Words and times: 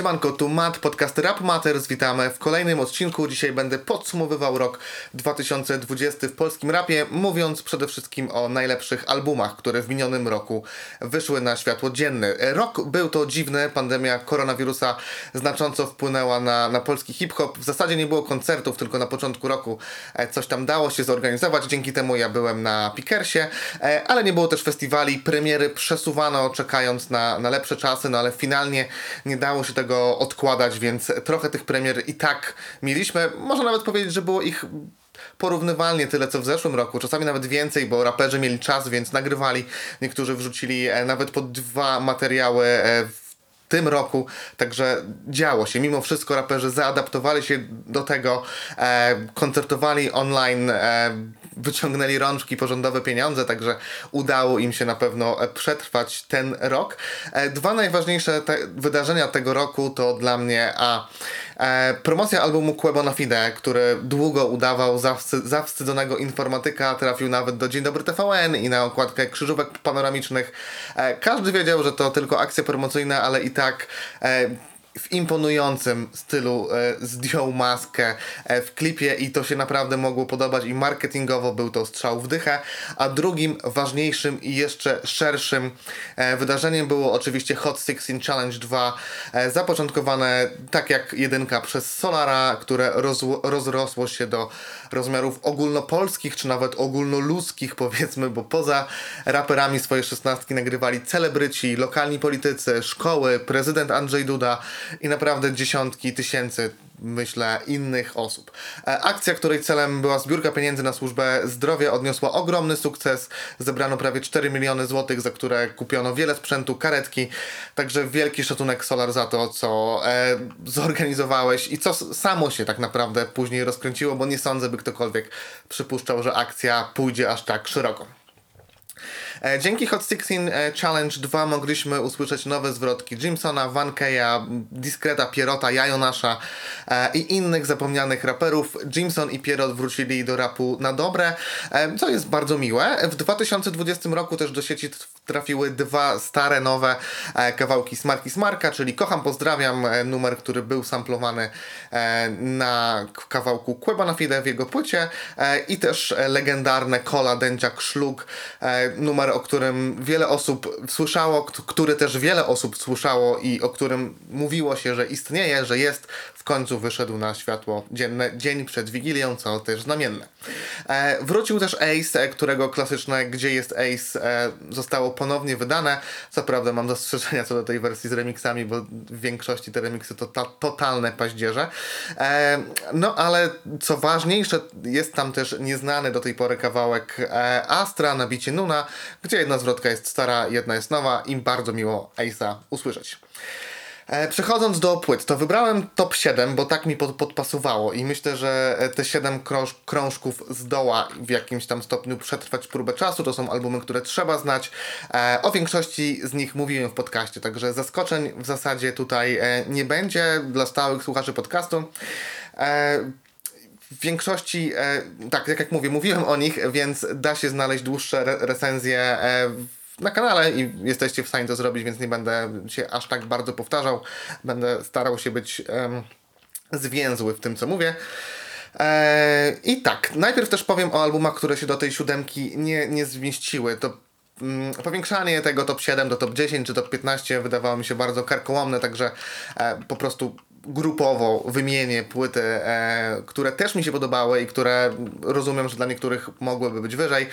Siemanko, 0.00 0.32
tu 0.32 0.48
Matt, 0.48 0.78
podcast 0.78 1.18
Rap 1.18 1.40
Matters. 1.40 1.86
Witamy 1.86 2.30
w 2.30 2.38
kolejnym 2.38 2.80
odcinku. 2.80 3.28
Dzisiaj 3.28 3.52
będę 3.52 3.78
podsumowywał 3.78 4.58
rok 4.58 4.78
2020 5.14 6.28
w 6.28 6.32
polskim 6.32 6.70
rapie, 6.70 7.06
mówiąc 7.10 7.62
przede 7.62 7.86
wszystkim 7.86 8.30
o 8.30 8.48
najlepszych 8.48 9.04
albumach, 9.06 9.56
które 9.56 9.82
w 9.82 9.88
minionym 9.88 10.28
roku 10.28 10.64
wyszły 11.00 11.40
na 11.40 11.56
światło 11.56 11.90
dzienne. 11.90 12.34
Rok 12.38 12.80
był 12.86 13.08
to 13.08 13.26
dziwny, 13.26 13.70
pandemia 13.74 14.18
koronawirusa 14.18 14.96
znacząco 15.34 15.86
wpłynęła 15.86 16.40
na, 16.40 16.68
na 16.68 16.80
polski 16.80 17.12
hip-hop. 17.12 17.58
W 17.58 17.64
zasadzie 17.64 17.96
nie 17.96 18.06
było 18.06 18.22
koncertów, 18.22 18.76
tylko 18.76 18.98
na 18.98 19.06
początku 19.06 19.48
roku 19.48 19.78
e, 20.14 20.28
coś 20.28 20.46
tam 20.46 20.66
dało 20.66 20.90
się 20.90 21.04
zorganizować. 21.04 21.64
Dzięki 21.64 21.92
temu 21.92 22.16
ja 22.16 22.28
byłem 22.28 22.62
na 22.62 22.92
Pickersie, 22.96 23.48
e, 23.80 24.02
ale 24.08 24.24
nie 24.24 24.32
było 24.32 24.48
też 24.48 24.62
festiwali. 24.62 25.18
Premiery 25.18 25.70
przesuwano, 25.70 26.50
czekając 26.50 27.10
na, 27.10 27.38
na 27.38 27.50
lepsze 27.50 27.76
czasy, 27.76 28.08
no 28.08 28.18
ale 28.18 28.32
finalnie 28.32 28.88
nie 29.26 29.36
dało 29.36 29.64
się 29.64 29.72
tego 29.72 29.89
odkładać, 29.96 30.78
więc 30.78 31.12
trochę 31.24 31.50
tych 31.50 31.64
premier 31.64 32.02
i 32.06 32.14
tak 32.14 32.54
mieliśmy. 32.82 33.30
Można 33.38 33.64
nawet 33.64 33.82
powiedzieć, 33.82 34.12
że 34.12 34.22
było 34.22 34.42
ich 34.42 34.64
porównywalnie 35.38 36.06
tyle 36.06 36.28
co 36.28 36.40
w 36.40 36.44
zeszłym 36.44 36.74
roku, 36.74 36.98
czasami 36.98 37.24
nawet 37.24 37.46
więcej, 37.46 37.86
bo 37.86 38.04
raperzy 38.04 38.38
mieli 38.38 38.58
czas, 38.58 38.88
więc 38.88 39.12
nagrywali. 39.12 39.64
Niektórzy 40.02 40.34
wrzucili 40.34 40.88
e, 40.88 41.04
nawet 41.04 41.30
po 41.30 41.40
dwa 41.40 42.00
materiały 42.00 42.66
e, 42.66 43.04
w 43.06 43.34
tym 43.68 43.88
roku, 43.88 44.26
także 44.56 45.02
działo 45.28 45.66
się. 45.66 45.80
Mimo 45.80 46.00
wszystko 46.00 46.34
raperzy 46.34 46.70
zaadaptowali 46.70 47.42
się 47.42 47.58
do 47.86 48.02
tego, 48.02 48.42
e, 48.78 49.26
koncertowali 49.34 50.12
online, 50.12 50.72
wyciągnęli 51.56 52.18
rączki 52.18 52.56
po 52.56 52.66
rządowe 52.66 53.00
pieniądze, 53.00 53.44
także 53.44 53.76
udało 54.10 54.58
im 54.58 54.72
się 54.72 54.84
na 54.84 54.94
pewno 54.94 55.42
e, 55.42 55.48
przetrwać 55.48 56.22
ten 56.22 56.56
rok. 56.60 56.96
E, 57.32 57.50
dwa 57.50 57.74
najważniejsze 57.74 58.42
te 58.42 58.58
wydarzenia 58.66 59.28
tego 59.28 59.54
roku 59.54 59.90
to 59.90 60.14
dla 60.14 60.38
mnie 60.38 60.72
a 60.76 61.08
e, 61.56 61.94
promocja 62.02 62.42
albumu 62.42 62.74
Quebo 62.74 63.02
na 63.02 63.12
Fide, 63.12 63.52
który 63.56 63.98
długo 64.02 64.46
udawał 64.46 64.98
zawsty, 64.98 65.48
zawstydzonego 65.48 66.16
informatyka, 66.16 66.94
trafił 66.94 67.28
nawet 67.28 67.56
do 67.56 67.68
Dzień 67.68 67.82
Dobry 67.82 68.04
TVN 68.04 68.56
i 68.56 68.68
na 68.68 68.84
okładkę 68.84 69.26
krzyżówek 69.26 69.78
panoramicznych. 69.78 70.52
Każdy 71.20 71.52
wiedział, 71.52 71.82
że 71.82 71.92
to 71.92 72.10
tylko 72.10 72.40
akcja 72.40 72.64
promocyjna, 72.64 73.22
ale 73.22 73.42
i 73.42 73.50
tak 73.50 73.86
w 74.98 75.12
imponującym 75.12 76.08
stylu 76.14 76.68
e, 76.72 76.94
zdjął 77.00 77.52
maskę 77.52 78.14
e, 78.44 78.62
w 78.62 78.74
klipie 78.74 79.14
i 79.14 79.30
to 79.30 79.44
się 79.44 79.56
naprawdę 79.56 79.96
mogło 79.96 80.26
podobać 80.26 80.64
i 80.64 80.74
marketingowo 80.74 81.54
był 81.54 81.70
to 81.70 81.86
strzał 81.86 82.20
w 82.20 82.28
dychę, 82.28 82.58
a 82.96 83.08
drugim 83.08 83.58
ważniejszym 83.64 84.40
i 84.40 84.54
jeszcze 84.54 85.00
szerszym 85.04 85.70
e, 86.16 86.36
wydarzeniem 86.36 86.88
było 86.88 87.12
oczywiście 87.12 87.54
Hot 87.54 87.80
16 87.80 88.18
Challenge 88.26 88.58
2 88.58 88.96
e, 89.32 89.50
zapoczątkowane 89.50 90.50
tak 90.70 90.90
jak 90.90 91.12
jedynka 91.12 91.60
przez 91.60 91.98
Solara, 91.98 92.56
które 92.60 92.90
rozło, 92.94 93.40
rozrosło 93.44 94.08
się 94.08 94.26
do 94.26 94.50
rozmiarów 94.92 95.38
ogólnopolskich 95.42 96.36
czy 96.36 96.48
nawet 96.48 96.74
ogólnoludzkich 96.74 97.74
powiedzmy, 97.84 98.30
bo 98.30 98.44
poza 98.44 98.86
raperami 99.26 99.78
swoje 99.78 100.02
szesnastki 100.02 100.54
nagrywali 100.54 101.00
celebryci, 101.00 101.76
lokalni 101.76 102.18
politycy, 102.18 102.82
szkoły, 102.82 103.38
prezydent 103.38 103.90
Andrzej 103.90 104.24
Duda 104.24 104.58
i 105.00 105.08
naprawdę 105.08 105.52
dziesiątki 105.52 106.14
tysięcy 106.14 106.70
myślę, 107.02 107.60
innych 107.66 108.16
osób. 108.16 108.50
E, 108.86 109.00
Akcja, 109.00 109.34
której 109.34 109.62
celem 109.62 110.02
była 110.02 110.18
zbiórka 110.18 110.52
pieniędzy 110.52 110.82
na 110.82 110.92
służbę 110.92 111.40
zdrowia, 111.44 111.92
odniosła 111.92 112.32
ogromny 112.32 112.76
sukces. 112.76 113.28
Zebrano 113.58 113.96
prawie 113.96 114.20
4 114.20 114.50
miliony 114.50 114.86
złotych, 114.86 115.20
za 115.20 115.30
które 115.30 115.68
kupiono 115.68 116.14
wiele 116.14 116.34
sprzętu, 116.34 116.74
karetki. 116.74 117.28
Także 117.74 118.08
wielki 118.08 118.44
szacunek 118.44 118.84
Solar 118.84 119.12
za 119.12 119.26
to, 119.26 119.48
co 119.48 120.00
e, 120.04 120.38
zorganizowałeś 120.66 121.68
i 121.68 121.78
co 121.78 121.94
samo 121.94 122.50
się 122.50 122.64
tak 122.64 122.78
naprawdę 122.78 123.26
później 123.26 123.64
rozkręciło, 123.64 124.16
bo 124.16 124.26
nie 124.26 124.38
sądzę, 124.38 124.68
by 124.68 124.76
ktokolwiek 124.76 125.30
przypuszczał, 125.68 126.22
że 126.22 126.34
akcja 126.34 126.90
pójdzie 126.94 127.30
aż 127.30 127.44
tak 127.44 127.68
szeroko. 127.68 128.06
E, 129.44 129.58
Dzięki 129.58 129.86
Hot 129.86 130.08
16 130.08 130.34
e, 130.34 130.72
Challenge 130.72 131.16
2 131.20 131.46
mogliśmy 131.46 132.00
usłyszeć 132.00 132.46
nowe 132.46 132.72
zwrotki 132.72 133.16
Jimsona, 133.22 133.68
Van 133.68 133.92
Keya, 133.92 134.46
Diskreta, 134.72 135.26
Pierota, 135.26 135.70
Jajonasza 135.70 136.38
e, 136.88 137.10
i 137.14 137.34
innych 137.34 137.66
zapomnianych 137.66 138.24
raperów. 138.24 138.76
Jimson 138.96 139.30
i 139.30 139.38
Pierrot 139.38 139.76
wrócili 139.76 140.24
do 140.24 140.36
rapu 140.36 140.76
na 140.80 140.92
dobre, 140.92 141.32
co 141.98 142.08
jest 142.08 142.26
bardzo 142.28 142.58
miłe. 142.58 143.08
W 143.08 143.16
2020 143.16 144.08
roku 144.12 144.36
też 144.36 144.52
do 144.52 144.62
sieci 144.62 144.90
trafiły 145.26 145.70
dwa 145.70 146.18
stare, 146.18 146.60
nowe 146.60 146.96
kawałki 147.56 147.96
Smarki 147.96 148.30
Smarka, 148.30 148.70
czyli 148.70 148.94
Kocham, 148.94 149.22
Pozdrawiam, 149.22 149.86
numer, 150.04 150.36
który 150.36 150.62
był 150.62 150.84
samplowany 150.84 151.50
na 152.38 153.06
kawałku 153.28 153.74
Queba 153.74 154.04
na 154.04 154.14
Fide 154.14 154.42
w 154.42 154.46
jego 154.46 154.66
płycie 154.66 155.08
i 155.68 155.78
też 155.78 156.14
legendarne 156.28 157.00
Kola 157.00 157.36
Dęciak 157.36 157.80
Szlug, 157.80 158.26
e, 158.62 158.90
o 159.32 159.40
którym 159.40 160.04
wiele 160.04 160.28
osób 160.28 160.76
słyszało, 160.88 161.44
który 161.44 161.94
też 161.94 162.18
wiele 162.18 162.46
osób 162.46 162.76
słyszało 162.76 163.38
i 163.38 163.60
o 163.60 163.68
którym 163.68 164.14
mówiło 164.30 164.76
się, 164.76 164.94
że 164.94 165.06
istnieje, 165.06 165.64
że 165.64 165.78
jest, 165.78 166.06
w 166.34 166.44
końcu 166.44 166.78
wyszedł 166.78 167.18
na 167.18 167.34
światło 167.34 167.84
dzienne 167.90 168.30
dzień 168.36 168.64
przed 168.64 168.90
Wigilią, 168.90 169.36
co 169.36 169.60
też 169.60 169.82
znamienne. 169.82 170.28
E, 170.88 171.18
wrócił 171.24 171.60
też 171.60 171.74
Ace, 171.74 172.22
e, 172.22 172.28
którego 172.28 172.68
klasyczne 172.68 173.26
Gdzie 173.26 173.54
jest 173.54 173.72
Ace 173.72 174.24
e, 174.24 174.50
zostało 174.70 175.10
ponownie 175.10 175.56
wydane. 175.56 176.00
Co 176.30 176.42
prawda 176.42 176.72
mam 176.72 176.88
zastrzeżenia 176.88 177.44
co 177.44 177.54
do 177.54 177.62
tej 177.62 177.80
wersji 177.80 178.10
z 178.10 178.12
remixami, 178.12 178.64
bo 178.64 178.80
w 178.90 179.20
większości 179.20 179.72
te 179.72 179.80
remixy 179.80 180.14
to 180.14 180.26
ta, 180.26 180.44
totalne 180.44 181.12
paździerze. 181.12 181.68
E, 182.18 182.62
no 182.92 183.14
ale 183.14 183.50
co 183.80 183.96
ważniejsze, 183.96 184.60
jest 184.84 185.14
tam 185.14 185.32
też 185.32 185.56
nieznany 185.60 186.10
do 186.10 186.20
tej 186.20 186.34
pory 186.34 186.56
kawałek 186.56 187.16
e, 187.20 187.62
Astra 187.68 188.14
na 188.14 188.26
bicie 188.26 188.52
Nuna, 188.52 188.86
gdzie 189.22 189.36
jedna 189.36 189.58
zwrotka 189.58 189.88
jest 189.88 190.06
stara, 190.06 190.48
jedna 190.48 190.74
jest 190.74 190.90
nowa 190.90 191.22
i 191.26 191.36
bardzo 191.36 191.72
miło 191.72 192.12
Ace'a 192.16 192.54
usłyszeć. 192.70 193.18
E, 194.10 194.28
Przechodząc 194.28 194.80
do 194.80 194.96
płyt, 194.96 195.24
to 195.24 195.36
wybrałem 195.36 195.86
top 195.94 196.14
7, 196.14 196.54
bo 196.54 196.66
tak 196.66 196.86
mi 196.86 196.96
pod, 196.96 197.16
podpasowało 197.16 197.92
i 197.92 198.04
myślę, 198.04 198.36
że 198.36 198.76
e, 198.78 198.88
te 198.88 199.04
7 199.04 199.40
krąż, 199.40 199.74
krążków 199.86 200.42
zdoła 200.50 201.08
w 201.20 201.30
jakimś 201.30 201.66
tam 201.66 201.82
stopniu 201.82 202.16
przetrwać 202.16 202.66
próbę 202.66 202.92
czasu. 202.92 203.22
To 203.22 203.32
są 203.32 203.50
albumy, 203.50 203.80
które 203.80 204.00
trzeba 204.00 204.38
znać. 204.38 204.70
E, 205.14 205.38
o 205.42 205.50
większości 205.50 206.20
z 206.24 206.34
nich 206.34 206.54
mówiłem 206.54 206.90
w 206.90 206.94
podcaście, 206.94 207.40
także 207.40 207.72
zaskoczeń 207.72 208.32
w 208.36 208.46
zasadzie 208.46 208.92
tutaj 208.92 209.40
nie 209.68 209.84
będzie 209.84 210.40
dla 210.44 210.66
stałych 210.66 211.02
słuchaczy 211.02 211.32
podcastu. 211.32 211.84
W 213.90 214.00
większości, 214.00 214.72
e, 214.76 215.02
tak, 215.30 215.48
jak 215.48 215.72
mówię, 215.72 215.90
mówiłem 215.90 216.24
o 216.24 216.36
nich, 216.36 216.58
więc 216.70 217.06
da 217.14 217.34
się 217.34 217.48
znaleźć 217.48 217.84
dłuższe 217.84 218.20
re 218.20 218.38
recenzje 218.40 219.00
e, 219.00 219.50
na 220.00 220.10
kanale 220.10 220.50
i 220.50 220.72
jesteście 220.82 221.22
w 221.22 221.28
stanie 221.28 221.46
to 221.46 221.56
zrobić, 221.56 221.84
więc 221.84 222.00
nie 222.00 222.08
będę 222.08 222.52
się 222.68 222.90
aż 222.90 223.08
tak 223.08 223.26
bardzo 223.26 223.52
powtarzał. 223.52 224.00
Będę 224.44 224.84
starał 224.84 225.18
się 225.18 225.30
być 225.30 225.62
em, 225.68 226.02
zwięzły 226.72 227.34
w 227.34 227.40
tym, 227.40 227.56
co 227.56 227.66
mówię. 227.66 227.94
E, 228.80 229.56
I 229.64 229.82
tak, 229.82 230.12
najpierw 230.14 230.48
też 230.48 230.64
powiem 230.64 230.92
o 230.92 231.02
albumach, 231.02 231.34
które 231.34 231.56
się 231.56 231.66
do 231.66 231.76
tej 231.76 231.92
siódemki 231.92 232.58
nie, 232.58 232.88
nie 232.88 233.06
zmieściły. 233.06 233.76
To 233.76 233.96
mm, 234.42 234.74
powiększanie 234.74 235.40
tego 235.40 235.64
top 235.64 235.80
7 235.80 236.08
do 236.08 236.16
top 236.16 236.34
10 236.34 236.66
czy 236.66 236.74
top 236.74 236.90
15 236.90 237.40
wydawało 237.40 237.76
mi 237.76 237.84
się 237.84 237.94
bardzo 237.94 238.22
karkołomne, 238.22 238.80
także 238.80 239.10
e, 239.56 239.80
po 239.88 239.96
prostu 239.96 240.36
grupowo 240.64 241.44
wymienię 241.46 242.02
płyty, 242.02 242.42
e, 242.42 243.22
które 243.26 243.52
też 243.52 243.74
mi 243.74 243.84
się 243.84 243.92
podobały 243.92 244.42
i 244.42 244.46
które 244.46 244.94
rozumiem, 245.22 245.68
że 245.68 245.76
dla 245.76 245.86
niektórych 245.86 246.30
mogłyby 246.40 246.80
być 246.80 246.96
wyżej 246.96 247.26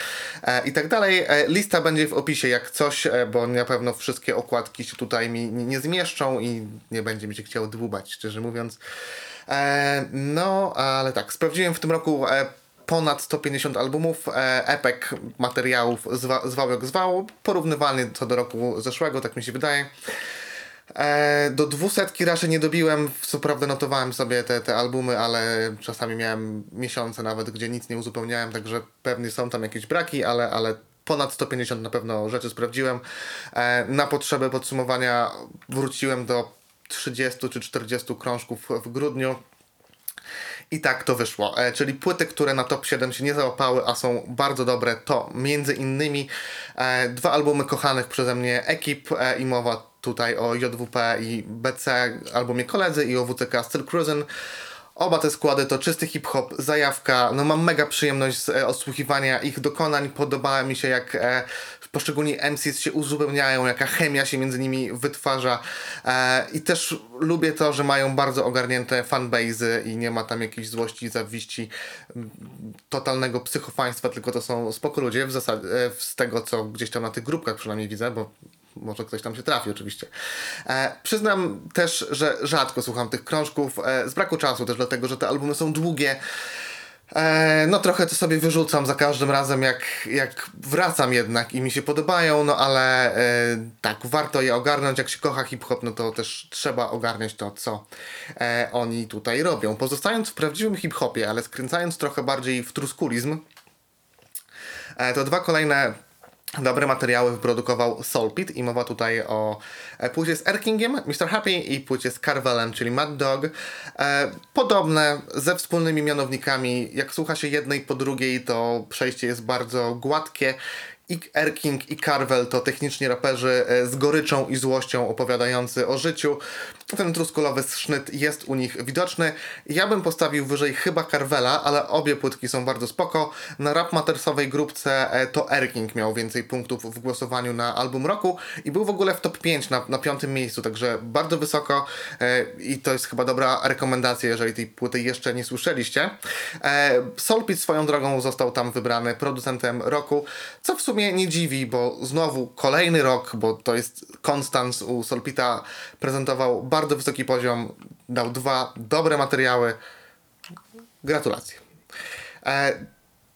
e, 0.44 0.68
i 0.68 0.74
tak 0.74 0.88
dalej. 0.88 1.26
E, 1.28 1.48
lista 1.48 1.82
będzie 1.82 2.08
w 2.08 2.14
opisie 2.14 2.48
jak 2.48 2.72
coś, 2.72 3.08
e, 3.08 3.28
bo 3.32 3.48
na 3.48 3.66
pewno 3.66 3.94
wszystkie 3.94 4.36
okładki 4.36 4.84
się 4.84 4.96
tutaj 4.96 5.30
mi 5.30 5.48
nie, 5.48 5.80
zmieszczą 5.80 6.40
i 6.40 6.68
nie 6.92 7.04
będzie 7.04 7.28
mi 7.28 7.36
się 7.36 7.44
chciało 7.44 7.68
dłubać, 7.68 8.14
szczerze 8.14 8.42
mówiąc. 8.42 8.80
E, 9.50 10.06
no, 10.12 10.74
ale 10.76 11.14
tak, 11.14 11.34
sprawdziłem 11.34 11.74
w 11.74 11.80
tym 11.80 11.92
roku 11.92 12.28
e, 12.28 12.46
ponad 12.86 13.22
150 13.22 13.78
albumów, 13.78 14.28
e, 14.28 14.68
epek 14.68 15.16
materiałów 15.38 16.08
zwa, 16.12 16.48
zwał 16.48 16.72
jak 16.72 16.86
zwał, 16.86 17.28
porównywalnie 17.44 18.10
co 18.14 18.26
do 18.26 18.36
roku 18.36 18.82
zeszłego, 18.82 19.22
tak 19.22 19.36
mi 19.36 19.44
się 19.44 19.52
wydaje. 19.52 19.86
E, 20.96 21.52
do 21.52 21.68
dwusetki 21.68 22.26
raczej 22.26 22.50
nie 22.50 22.60
dobiłem, 22.60 23.12
co 23.22 23.40
prawda 23.40 23.68
notowałem 23.68 24.14
sobie 24.14 24.44
te, 24.44 24.62
te 24.62 24.76
albumy, 24.76 25.20
ale 25.20 25.76
czasami 25.80 26.16
miałem 26.16 26.64
miesiące 26.72 27.24
nawet, 27.24 27.50
gdzie 27.50 27.70
nic 27.70 27.90
nie 27.90 27.98
uzupełniałem, 27.98 28.52
także 28.52 28.82
pewnie 29.04 29.32
są 29.32 29.50
tam 29.50 29.64
jakieś 29.64 29.86
braki, 29.86 30.24
ale, 30.24 30.50
ale 30.50 30.76
ponad 31.06 31.34
150 31.34 31.82
na 31.82 31.90
pewno 31.90 32.30
rzeczy 32.30 32.50
sprawdziłem. 32.50 33.00
E, 33.54 33.86
na 33.90 34.08
potrzeby 34.08 34.50
podsumowania 34.50 35.32
wróciłem 35.70 36.26
do 36.26 36.58
30 36.90 37.50
czy 37.50 37.60
40 37.60 38.16
krążków 38.16 38.68
w 38.86 38.92
grudniu. 38.92 39.36
I 40.72 40.82
tak 40.82 41.04
to 41.04 41.16
wyszło. 41.16 41.58
E, 41.58 41.72
czyli 41.72 41.94
płyty, 41.94 42.26
które 42.26 42.54
na 42.54 42.64
top 42.64 42.86
7 42.86 43.14
się 43.14 43.24
nie 43.24 43.34
załapały, 43.34 43.82
a 43.86 43.96
są 43.96 44.24
bardzo 44.28 44.66
dobre, 44.66 44.96
to 44.96 45.30
między 45.34 45.74
innymi 45.74 46.30
e, 46.76 47.10
dwa 47.10 47.32
albumy 47.32 47.66
kochanych 47.66 48.08
przeze 48.08 48.36
mnie 48.36 48.66
ekip 48.66 49.12
e, 49.12 49.40
i 49.40 49.46
mowa 49.46 49.87
tutaj 50.02 50.38
o 50.38 50.56
JWP 50.56 51.18
i 51.22 51.44
BC 51.48 52.20
albumie 52.34 52.64
Koledzy 52.64 53.06
i 53.06 53.18
o 53.18 53.26
WCK 53.26 53.66
Still 53.66 53.84
Cruisin'. 53.84 54.24
Oba 54.98 55.20
te 55.20 55.30
składy 55.30 55.66
to 55.66 55.80
czysty 55.80 56.08
hip-hop, 56.08 56.54
zajawka. 56.60 57.32
No 57.34 57.44
mam 57.44 57.64
mega 57.64 57.86
przyjemność 57.86 58.44
z 58.44 58.50
e, 58.50 58.68
odsłuchiwania 58.68 59.40
ich 59.40 59.60
dokonań. 59.60 60.10
Podoba 60.10 60.64
mi 60.64 60.76
się 60.76 60.88
jak 60.88 61.16
e, 61.16 61.44
poszczególni 61.92 62.38
MCs 62.52 62.80
się 62.80 62.92
uzupełniają, 62.92 63.66
jaka 63.66 63.86
chemia 63.86 64.26
się 64.26 64.38
między 64.38 64.60
nimi 64.60 64.94
wytwarza. 64.94 65.60
E, 66.06 66.48
I 66.54 66.62
też 66.62 66.96
lubię 67.20 67.52
to, 67.52 67.74
że 67.74 67.84
mają 67.84 68.16
bardzo 68.16 68.46
ogarnięte 68.46 69.04
fanbazy 69.04 69.84
i 69.86 69.98
nie 69.98 70.12
ma 70.12 70.24
tam 70.24 70.42
jakiejś 70.42 70.70
złości, 70.70 71.10
zawiści, 71.10 71.70
totalnego 72.90 73.40
psychofaństwa, 73.40 74.10
tylko 74.10 74.32
to 74.32 74.42
są 74.42 74.72
spoko 74.72 75.02
ludzie 75.02 75.28
w 75.28 75.32
zasadzie, 75.32 75.68
z 76.00 76.16
tego 76.16 76.42
co 76.42 76.64
gdzieś 76.64 76.90
tam 76.90 77.04
na 77.04 77.10
tych 77.10 77.24
grupkach 77.24 77.56
przynajmniej 77.56 77.88
widzę, 77.88 78.12
bo 78.12 78.32
może 78.82 79.06
ktoś 79.06 79.22
tam 79.22 79.36
się 79.36 79.44
trafi 79.44 79.72
oczywiście. 79.72 80.08
E, 80.66 80.96
przyznam 81.04 81.70
też, 81.74 82.08
że 82.12 82.38
rzadko 82.42 82.82
słucham 82.82 83.10
tych 83.10 83.24
krążków, 83.24 83.80
e, 83.86 84.10
z 84.10 84.14
braku 84.14 84.38
czasu 84.38 84.66
też 84.66 84.78
dlatego, 84.78 85.08
że 85.08 85.18
te 85.18 85.28
albumy 85.28 85.56
są 85.56 85.74
długie. 85.74 86.16
E, 87.16 87.68
no 87.68 87.80
trochę 87.80 88.08
to 88.08 88.16
sobie 88.16 88.38
wyrzucam 88.38 88.86
za 88.86 88.96
każdym 88.96 89.32
razem, 89.32 89.62
jak, 89.62 90.08
jak 90.12 90.50
wracam 90.54 91.14
jednak 91.14 91.54
i 91.54 91.62
mi 91.62 91.72
się 91.72 91.82
podobają, 91.82 92.44
no 92.44 92.58
ale 92.58 93.16
e, 93.16 93.20
tak, 93.82 93.98
warto 94.04 94.42
je 94.42 94.56
ogarnąć. 94.56 94.98
Jak 94.98 95.10
się 95.10 95.20
kocha 95.20 95.44
hip-hop, 95.44 95.84
no 95.84 95.92
to 95.92 96.12
też 96.12 96.48
trzeba 96.50 96.90
ogarniać 96.90 97.34
to, 97.34 97.52
co 97.52 97.86
e, 98.42 98.70
oni 98.72 99.08
tutaj 99.08 99.44
robią. 99.44 99.76
Pozostając 99.76 100.30
w 100.30 100.34
prawdziwym 100.34 100.76
hip-hopie, 100.76 101.30
ale 101.30 101.44
skręcając 101.44 101.98
trochę 101.98 102.24
bardziej 102.24 102.64
w 102.64 102.74
truskulizm, 102.74 103.40
E, 104.98 105.14
To 105.14 105.24
dwa 105.24 105.40
kolejne 105.40 105.94
dobre 106.62 106.88
materiały 106.88 107.32
wyprodukował 107.32 108.04
Soulpit 108.04 108.56
i 108.56 108.64
mowa 108.64 108.84
tutaj 108.84 109.22
o 109.22 109.60
e, 109.98 110.10
płycie 110.10 110.36
z 110.36 110.48
Erkingiem, 110.48 111.02
Mr. 111.06 111.28
Happy 111.30 111.52
i 111.52 111.80
płycie 111.80 112.12
z 112.12 112.20
Carvelem, 112.20 112.74
czyli 112.74 112.92
Mad 112.92 113.18
Dog. 113.18 113.46
E, 114.00 114.32
Podobne, 114.54 115.22
ze 115.36 115.56
wspólnymi 115.56 116.02
mianownikami. 116.02 116.90
Jak 116.94 117.14
słucha 117.14 117.36
się 117.36 117.48
jednej 117.48 117.82
po 117.82 117.96
drugiej, 117.96 118.42
to 118.42 118.86
przejście 118.90 119.28
jest 119.28 119.46
bardzo 119.46 119.96
gładkie. 119.96 120.54
I 121.10 121.20
Erking 121.34 121.92
i 121.92 121.98
Carvel 121.98 122.48
to 122.48 122.60
techniczni 122.60 123.08
raperzy 123.08 123.66
e, 123.68 123.88
z 123.88 123.96
goryczą 123.96 124.48
i 124.48 124.56
złością 124.56 125.10
opowiadający 125.10 125.88
o 125.88 125.98
życiu. 125.98 126.40
Ten 126.98 127.14
truskulowy 127.14 127.64
sznyt 127.64 128.14
jest 128.14 128.44
u 128.44 128.56
nich 128.56 128.86
widoczny. 128.86 129.34
Ja 129.66 129.88
bym 129.88 130.02
postawił 130.02 130.46
wyżej 130.46 130.74
chyba 130.74 131.04
Carvela, 131.04 131.64
ale 131.64 131.88
obie 131.88 132.16
płytki 132.16 132.48
są 132.48 132.66
bardzo 132.66 132.88
spoko. 132.88 133.32
Na 133.60 133.74
rap 133.74 133.94
matersowej 133.94 134.50
grupce 134.50 135.12
e, 135.12 135.28
to 135.28 135.52
Erking 135.52 135.96
miał 135.96 136.14
więcej 136.14 136.44
punktów 136.44 136.96
w 136.96 137.00
głosowaniu 137.00 137.54
na 137.54 137.76
album 137.76 138.06
roku 138.06 138.38
i 138.66 138.72
był 138.72 138.86
w 138.86 138.90
ogóle 138.90 139.14
w 139.14 139.22
top 139.22 139.38
5 139.38 139.70
na, 139.70 139.86
na 139.90 139.98
piątym 139.98 140.34
miejscu, 140.34 140.62
także 140.62 140.98
bardzo 141.02 141.38
wysoko 141.38 141.86
e, 142.22 142.46
i 142.60 142.78
to 142.78 142.94
jest 142.94 143.06
chyba 143.06 143.26
dobra 143.26 143.60
rekomendacja, 143.64 144.30
jeżeli 144.30 144.54
tej 144.54 144.68
płyty 144.68 145.02
jeszcze 145.02 145.34
nie 145.34 145.44
słyszeliście. 145.44 146.10
Soulpit 147.18 147.60
swoją 147.60 147.86
drogą 147.86 148.22
został 148.22 148.52
tam 148.52 148.72
wybrany 148.72 149.16
producentem 149.16 149.82
roku, 149.82 150.26
co 150.62 150.76
w 150.76 150.82
sumie 150.82 150.97
nie 150.98 151.28
dziwi, 151.28 151.66
bo 151.66 151.98
znowu 152.02 152.48
kolejny 152.48 153.04
rok, 153.04 153.36
bo 153.36 153.54
to 153.54 153.76
jest 153.76 154.06
Constance 154.22 154.86
u 154.86 155.04
Soulpita 155.04 155.64
prezentował 156.00 156.64
bardzo 156.64 156.96
wysoki 156.96 157.26
poziom, 157.26 157.74
dał 158.10 158.32
dwa 158.32 158.74
dobre 158.78 159.18
materiały. 159.18 159.74
Gratulacje. 161.04 161.58
E, 162.46 162.86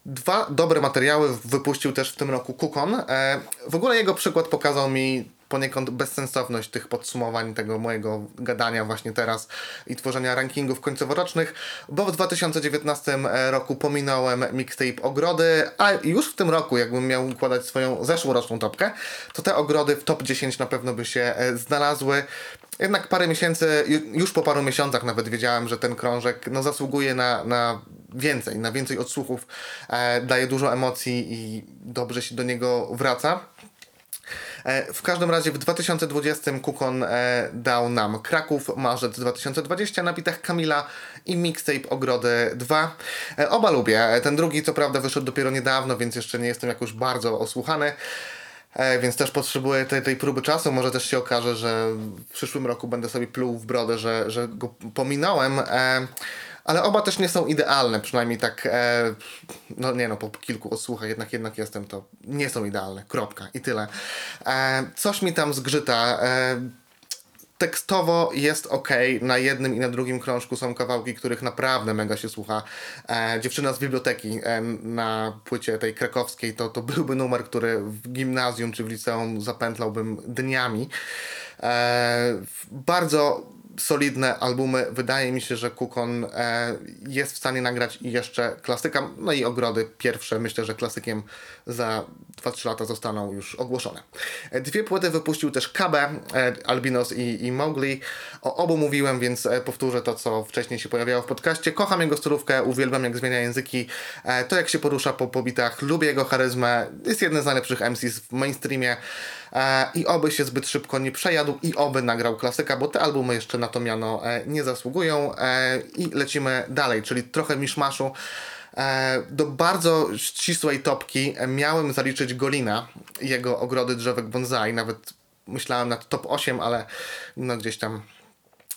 Dwa 0.06 0.46
dobre 0.50 0.80
materiały 0.80 1.36
wypuścił 1.44 1.92
też 1.92 2.12
w 2.12 2.16
tym 2.16 2.30
roku 2.30 2.54
Kukon. 2.54 2.94
E, 2.94 3.40
w 3.68 3.74
ogóle 3.74 3.96
jego 3.96 4.14
przykład 4.14 4.48
pokazał 4.48 4.90
mi 4.90 5.30
poniekąd 5.52 5.90
bezsensowność 5.90 6.70
tych 6.70 6.88
podsumowań, 6.88 7.54
tego 7.54 7.78
mojego 7.78 8.20
gadania 8.38 8.84
właśnie 8.84 9.12
teraz 9.12 9.48
i 9.86 9.96
tworzenia 9.96 10.34
rankingów 10.34 10.80
końcoworocznych, 10.80 11.54
bo 11.88 12.04
w 12.04 12.12
2019 12.12 13.18
roku 13.50 13.76
pominąłem 13.76 14.44
mixtape 14.52 15.02
Ogrody, 15.02 15.70
a 15.78 15.92
już 16.04 16.32
w 16.32 16.34
tym 16.34 16.50
roku, 16.50 16.78
jakbym 16.78 17.06
miał 17.06 17.28
układać 17.28 17.66
swoją 17.66 18.04
zeszłoroczną 18.04 18.58
topkę, 18.58 18.90
to 19.32 19.42
te 19.42 19.56
Ogrody 19.56 19.96
w 19.96 20.04
top 20.04 20.22
10 20.22 20.58
na 20.58 20.66
pewno 20.66 20.94
by 20.94 21.04
się 21.04 21.20
e, 21.20 21.56
znalazły. 21.56 22.24
Jednak 22.78 23.08
parę 23.08 23.28
miesięcy, 23.28 23.84
ju- 23.86 24.18
już 24.18 24.32
po 24.32 24.42
paru 24.42 24.62
miesiącach 24.62 25.04
nawet 25.04 25.28
wiedziałem, 25.28 25.68
że 25.68 25.78
ten 25.78 25.94
krążek 25.96 26.46
no, 26.50 26.62
zasługuje 26.62 27.14
na, 27.14 27.44
na 27.44 27.80
więcej, 28.14 28.58
na 28.58 28.72
więcej 28.72 28.98
odsłuchów, 28.98 29.46
e, 29.88 30.20
daje 30.20 30.46
dużo 30.46 30.72
emocji 30.72 31.26
i 31.30 31.64
dobrze 31.80 32.22
się 32.22 32.34
do 32.34 32.42
niego 32.42 32.88
wraca. 32.92 33.40
E, 34.64 34.92
W 34.92 35.02
każdym 35.02 35.30
razie 35.30 35.52
w 35.52 35.58
2020 35.58 36.58
Kukon 36.58 37.02
e, 37.02 37.48
dał 37.52 37.88
nam 37.88 38.22
Kraków, 38.22 38.76
marzec 38.76 39.20
2020 39.20 40.02
na 40.02 40.12
bitach 40.12 40.40
Kamila 40.40 40.86
i 41.26 41.36
mixtape 41.36 41.90
Ogrody 41.90 42.50
2. 42.56 42.96
E, 43.38 43.50
Oba 43.50 43.70
lubię. 43.70 44.20
Ten 44.22 44.36
drugi 44.36 44.62
co 44.62 44.74
prawda 44.74 45.00
wyszedł 45.00 45.26
dopiero 45.26 45.50
niedawno, 45.50 45.96
więc 45.96 46.16
jeszcze 46.16 46.38
nie 46.38 46.48
jestem 46.48 46.68
jakoś 46.68 46.92
bardzo 46.92 47.38
osłuchany. 47.40 47.92
Więc 49.00 49.16
też 49.16 49.30
potrzebuję 49.30 49.84
tej, 49.84 50.02
tej 50.02 50.16
próby 50.16 50.42
czasu. 50.42 50.72
Może 50.72 50.90
też 50.90 51.10
się 51.10 51.18
okaże, 51.18 51.56
że 51.56 51.92
w 52.28 52.32
przyszłym 52.32 52.66
roku 52.66 52.88
będę 52.88 53.08
sobie 53.08 53.26
pluł 53.26 53.58
w 53.58 53.66
brodę, 53.66 53.98
że, 53.98 54.30
że 54.30 54.48
go 54.48 54.68
pominąłem. 54.94 55.60
Ale 56.64 56.82
oba 56.82 57.02
też 57.02 57.18
nie 57.18 57.28
są 57.28 57.46
idealne, 57.46 58.00
przynajmniej 58.00 58.38
tak, 58.38 58.68
e, 58.72 59.14
no 59.76 59.92
nie 59.92 60.08
no, 60.08 60.16
po 60.16 60.30
kilku 60.30 60.74
odsłuchach 60.74 61.08
jednak, 61.08 61.32
jednak 61.32 61.58
jestem, 61.58 61.84
to 61.84 62.04
nie 62.24 62.50
są 62.50 62.64
idealne, 62.64 63.04
kropka 63.08 63.48
i 63.54 63.60
tyle. 63.60 63.86
E, 64.46 64.84
coś 64.96 65.22
mi 65.22 65.32
tam 65.32 65.54
zgrzyta. 65.54 66.18
E, 66.22 66.60
tekstowo 67.62 68.30
jest 68.34 68.66
ok, 68.66 68.88
na 69.20 69.38
jednym 69.38 69.74
i 69.74 69.78
na 69.78 69.88
drugim 69.88 70.20
krążku 70.20 70.56
są 70.56 70.74
kawałki, 70.74 71.14
których 71.14 71.42
naprawdę 71.42 71.94
mega 71.94 72.16
się 72.16 72.28
słucha. 72.28 72.62
E, 73.08 73.40
dziewczyna 73.40 73.72
z 73.72 73.78
biblioteki 73.78 74.40
e, 74.42 74.60
na 74.82 75.40
płycie 75.44 75.78
tej 75.78 75.94
krakowskiej 75.94 76.54
to, 76.54 76.68
to 76.68 76.82
byłby 76.82 77.14
numer, 77.14 77.44
który 77.44 77.78
w 77.78 78.12
gimnazjum 78.12 78.72
czy 78.72 78.84
w 78.84 78.88
liceum 78.88 79.40
zapętlałbym 79.40 80.16
dniami. 80.26 80.88
E, 81.62 82.34
bardzo 82.70 83.51
solidne 83.78 84.38
albumy. 84.38 84.86
Wydaje 84.90 85.32
mi 85.32 85.40
się, 85.40 85.56
że 85.56 85.70
Kukon 85.70 86.24
e, 86.24 86.74
jest 87.08 87.32
w 87.32 87.36
stanie 87.36 87.62
nagrać 87.62 87.98
jeszcze 88.00 88.56
klasyka. 88.62 89.08
No 89.18 89.32
i 89.32 89.44
Ogrody 89.44 89.90
pierwsze, 89.98 90.38
myślę, 90.38 90.64
że 90.64 90.74
klasykiem 90.74 91.22
za 91.66 92.04
2-3 92.42 92.66
lata 92.66 92.84
zostaną 92.84 93.32
już 93.32 93.54
ogłoszone. 93.54 94.02
E, 94.50 94.60
Dwie 94.60 94.84
płyty 94.84 95.10
wypuścił 95.10 95.50
też 95.50 95.68
KB, 95.68 95.94
e, 95.94 96.10
Albinos 96.64 97.12
i, 97.12 97.46
i 97.46 97.52
Mowgli. 97.52 98.00
O 98.42 98.56
obu 98.56 98.76
mówiłem, 98.76 99.20
więc 99.20 99.48
powtórzę 99.64 100.02
to, 100.02 100.14
co 100.14 100.44
wcześniej 100.44 100.80
się 100.80 100.88
pojawiało 100.88 101.22
w 101.22 101.26
podcaście. 101.26 101.72
Kocham 101.72 102.00
jego 102.00 102.16
stylówkę, 102.16 102.62
uwielbiam 102.62 103.04
jak 103.04 103.16
zmienia 103.16 103.40
języki. 103.40 103.86
To 104.48 104.56
jak 104.56 104.68
się 104.68 104.78
porusza 104.78 105.12
po 105.12 105.26
pobitach, 105.26 105.82
lubię 105.82 106.08
jego 106.08 106.24
charyzmę. 106.24 106.86
Jest 107.06 107.22
jednym 107.22 107.42
z 107.42 107.46
najlepszych 107.46 107.80
MCs 107.80 108.18
w 108.18 108.32
mainstreamie. 108.32 108.96
E, 109.52 109.90
I 109.94 110.06
oby 110.06 110.30
się 110.30 110.44
zbyt 110.44 110.68
szybko 110.68 110.98
nie 110.98 111.12
przejadł 111.12 111.58
i 111.62 111.74
oby 111.74 112.02
nagrał 112.02 112.36
klasyka, 112.36 112.76
bo 112.76 112.88
te 112.88 113.00
albumy 113.00 113.34
jeszcze 113.34 113.58
na 113.58 113.68
to 113.68 113.80
miano 113.80 114.26
e, 114.26 114.46
nie 114.46 114.64
zasługują. 114.64 115.36
E, 115.36 115.82
I 115.96 116.10
lecimy 116.10 116.64
dalej, 116.68 117.02
czyli 117.02 117.22
trochę 117.22 117.56
miszmaszu. 117.56 118.12
Do 119.30 119.46
bardzo 119.46 120.08
ścisłej 120.16 120.80
topki 120.80 121.34
miałem 121.48 121.92
zaliczyć 121.92 122.34
Golina 122.34 122.88
jego 123.20 123.58
ogrody 123.58 123.96
drzewek 123.96 124.26
bonsai. 124.26 124.72
Nawet 124.72 125.14
myślałem 125.46 125.88
nad 125.88 126.08
top 126.08 126.26
8, 126.28 126.60
ale 126.60 126.86
no 127.36 127.56
gdzieś 127.56 127.78
tam 127.78 128.02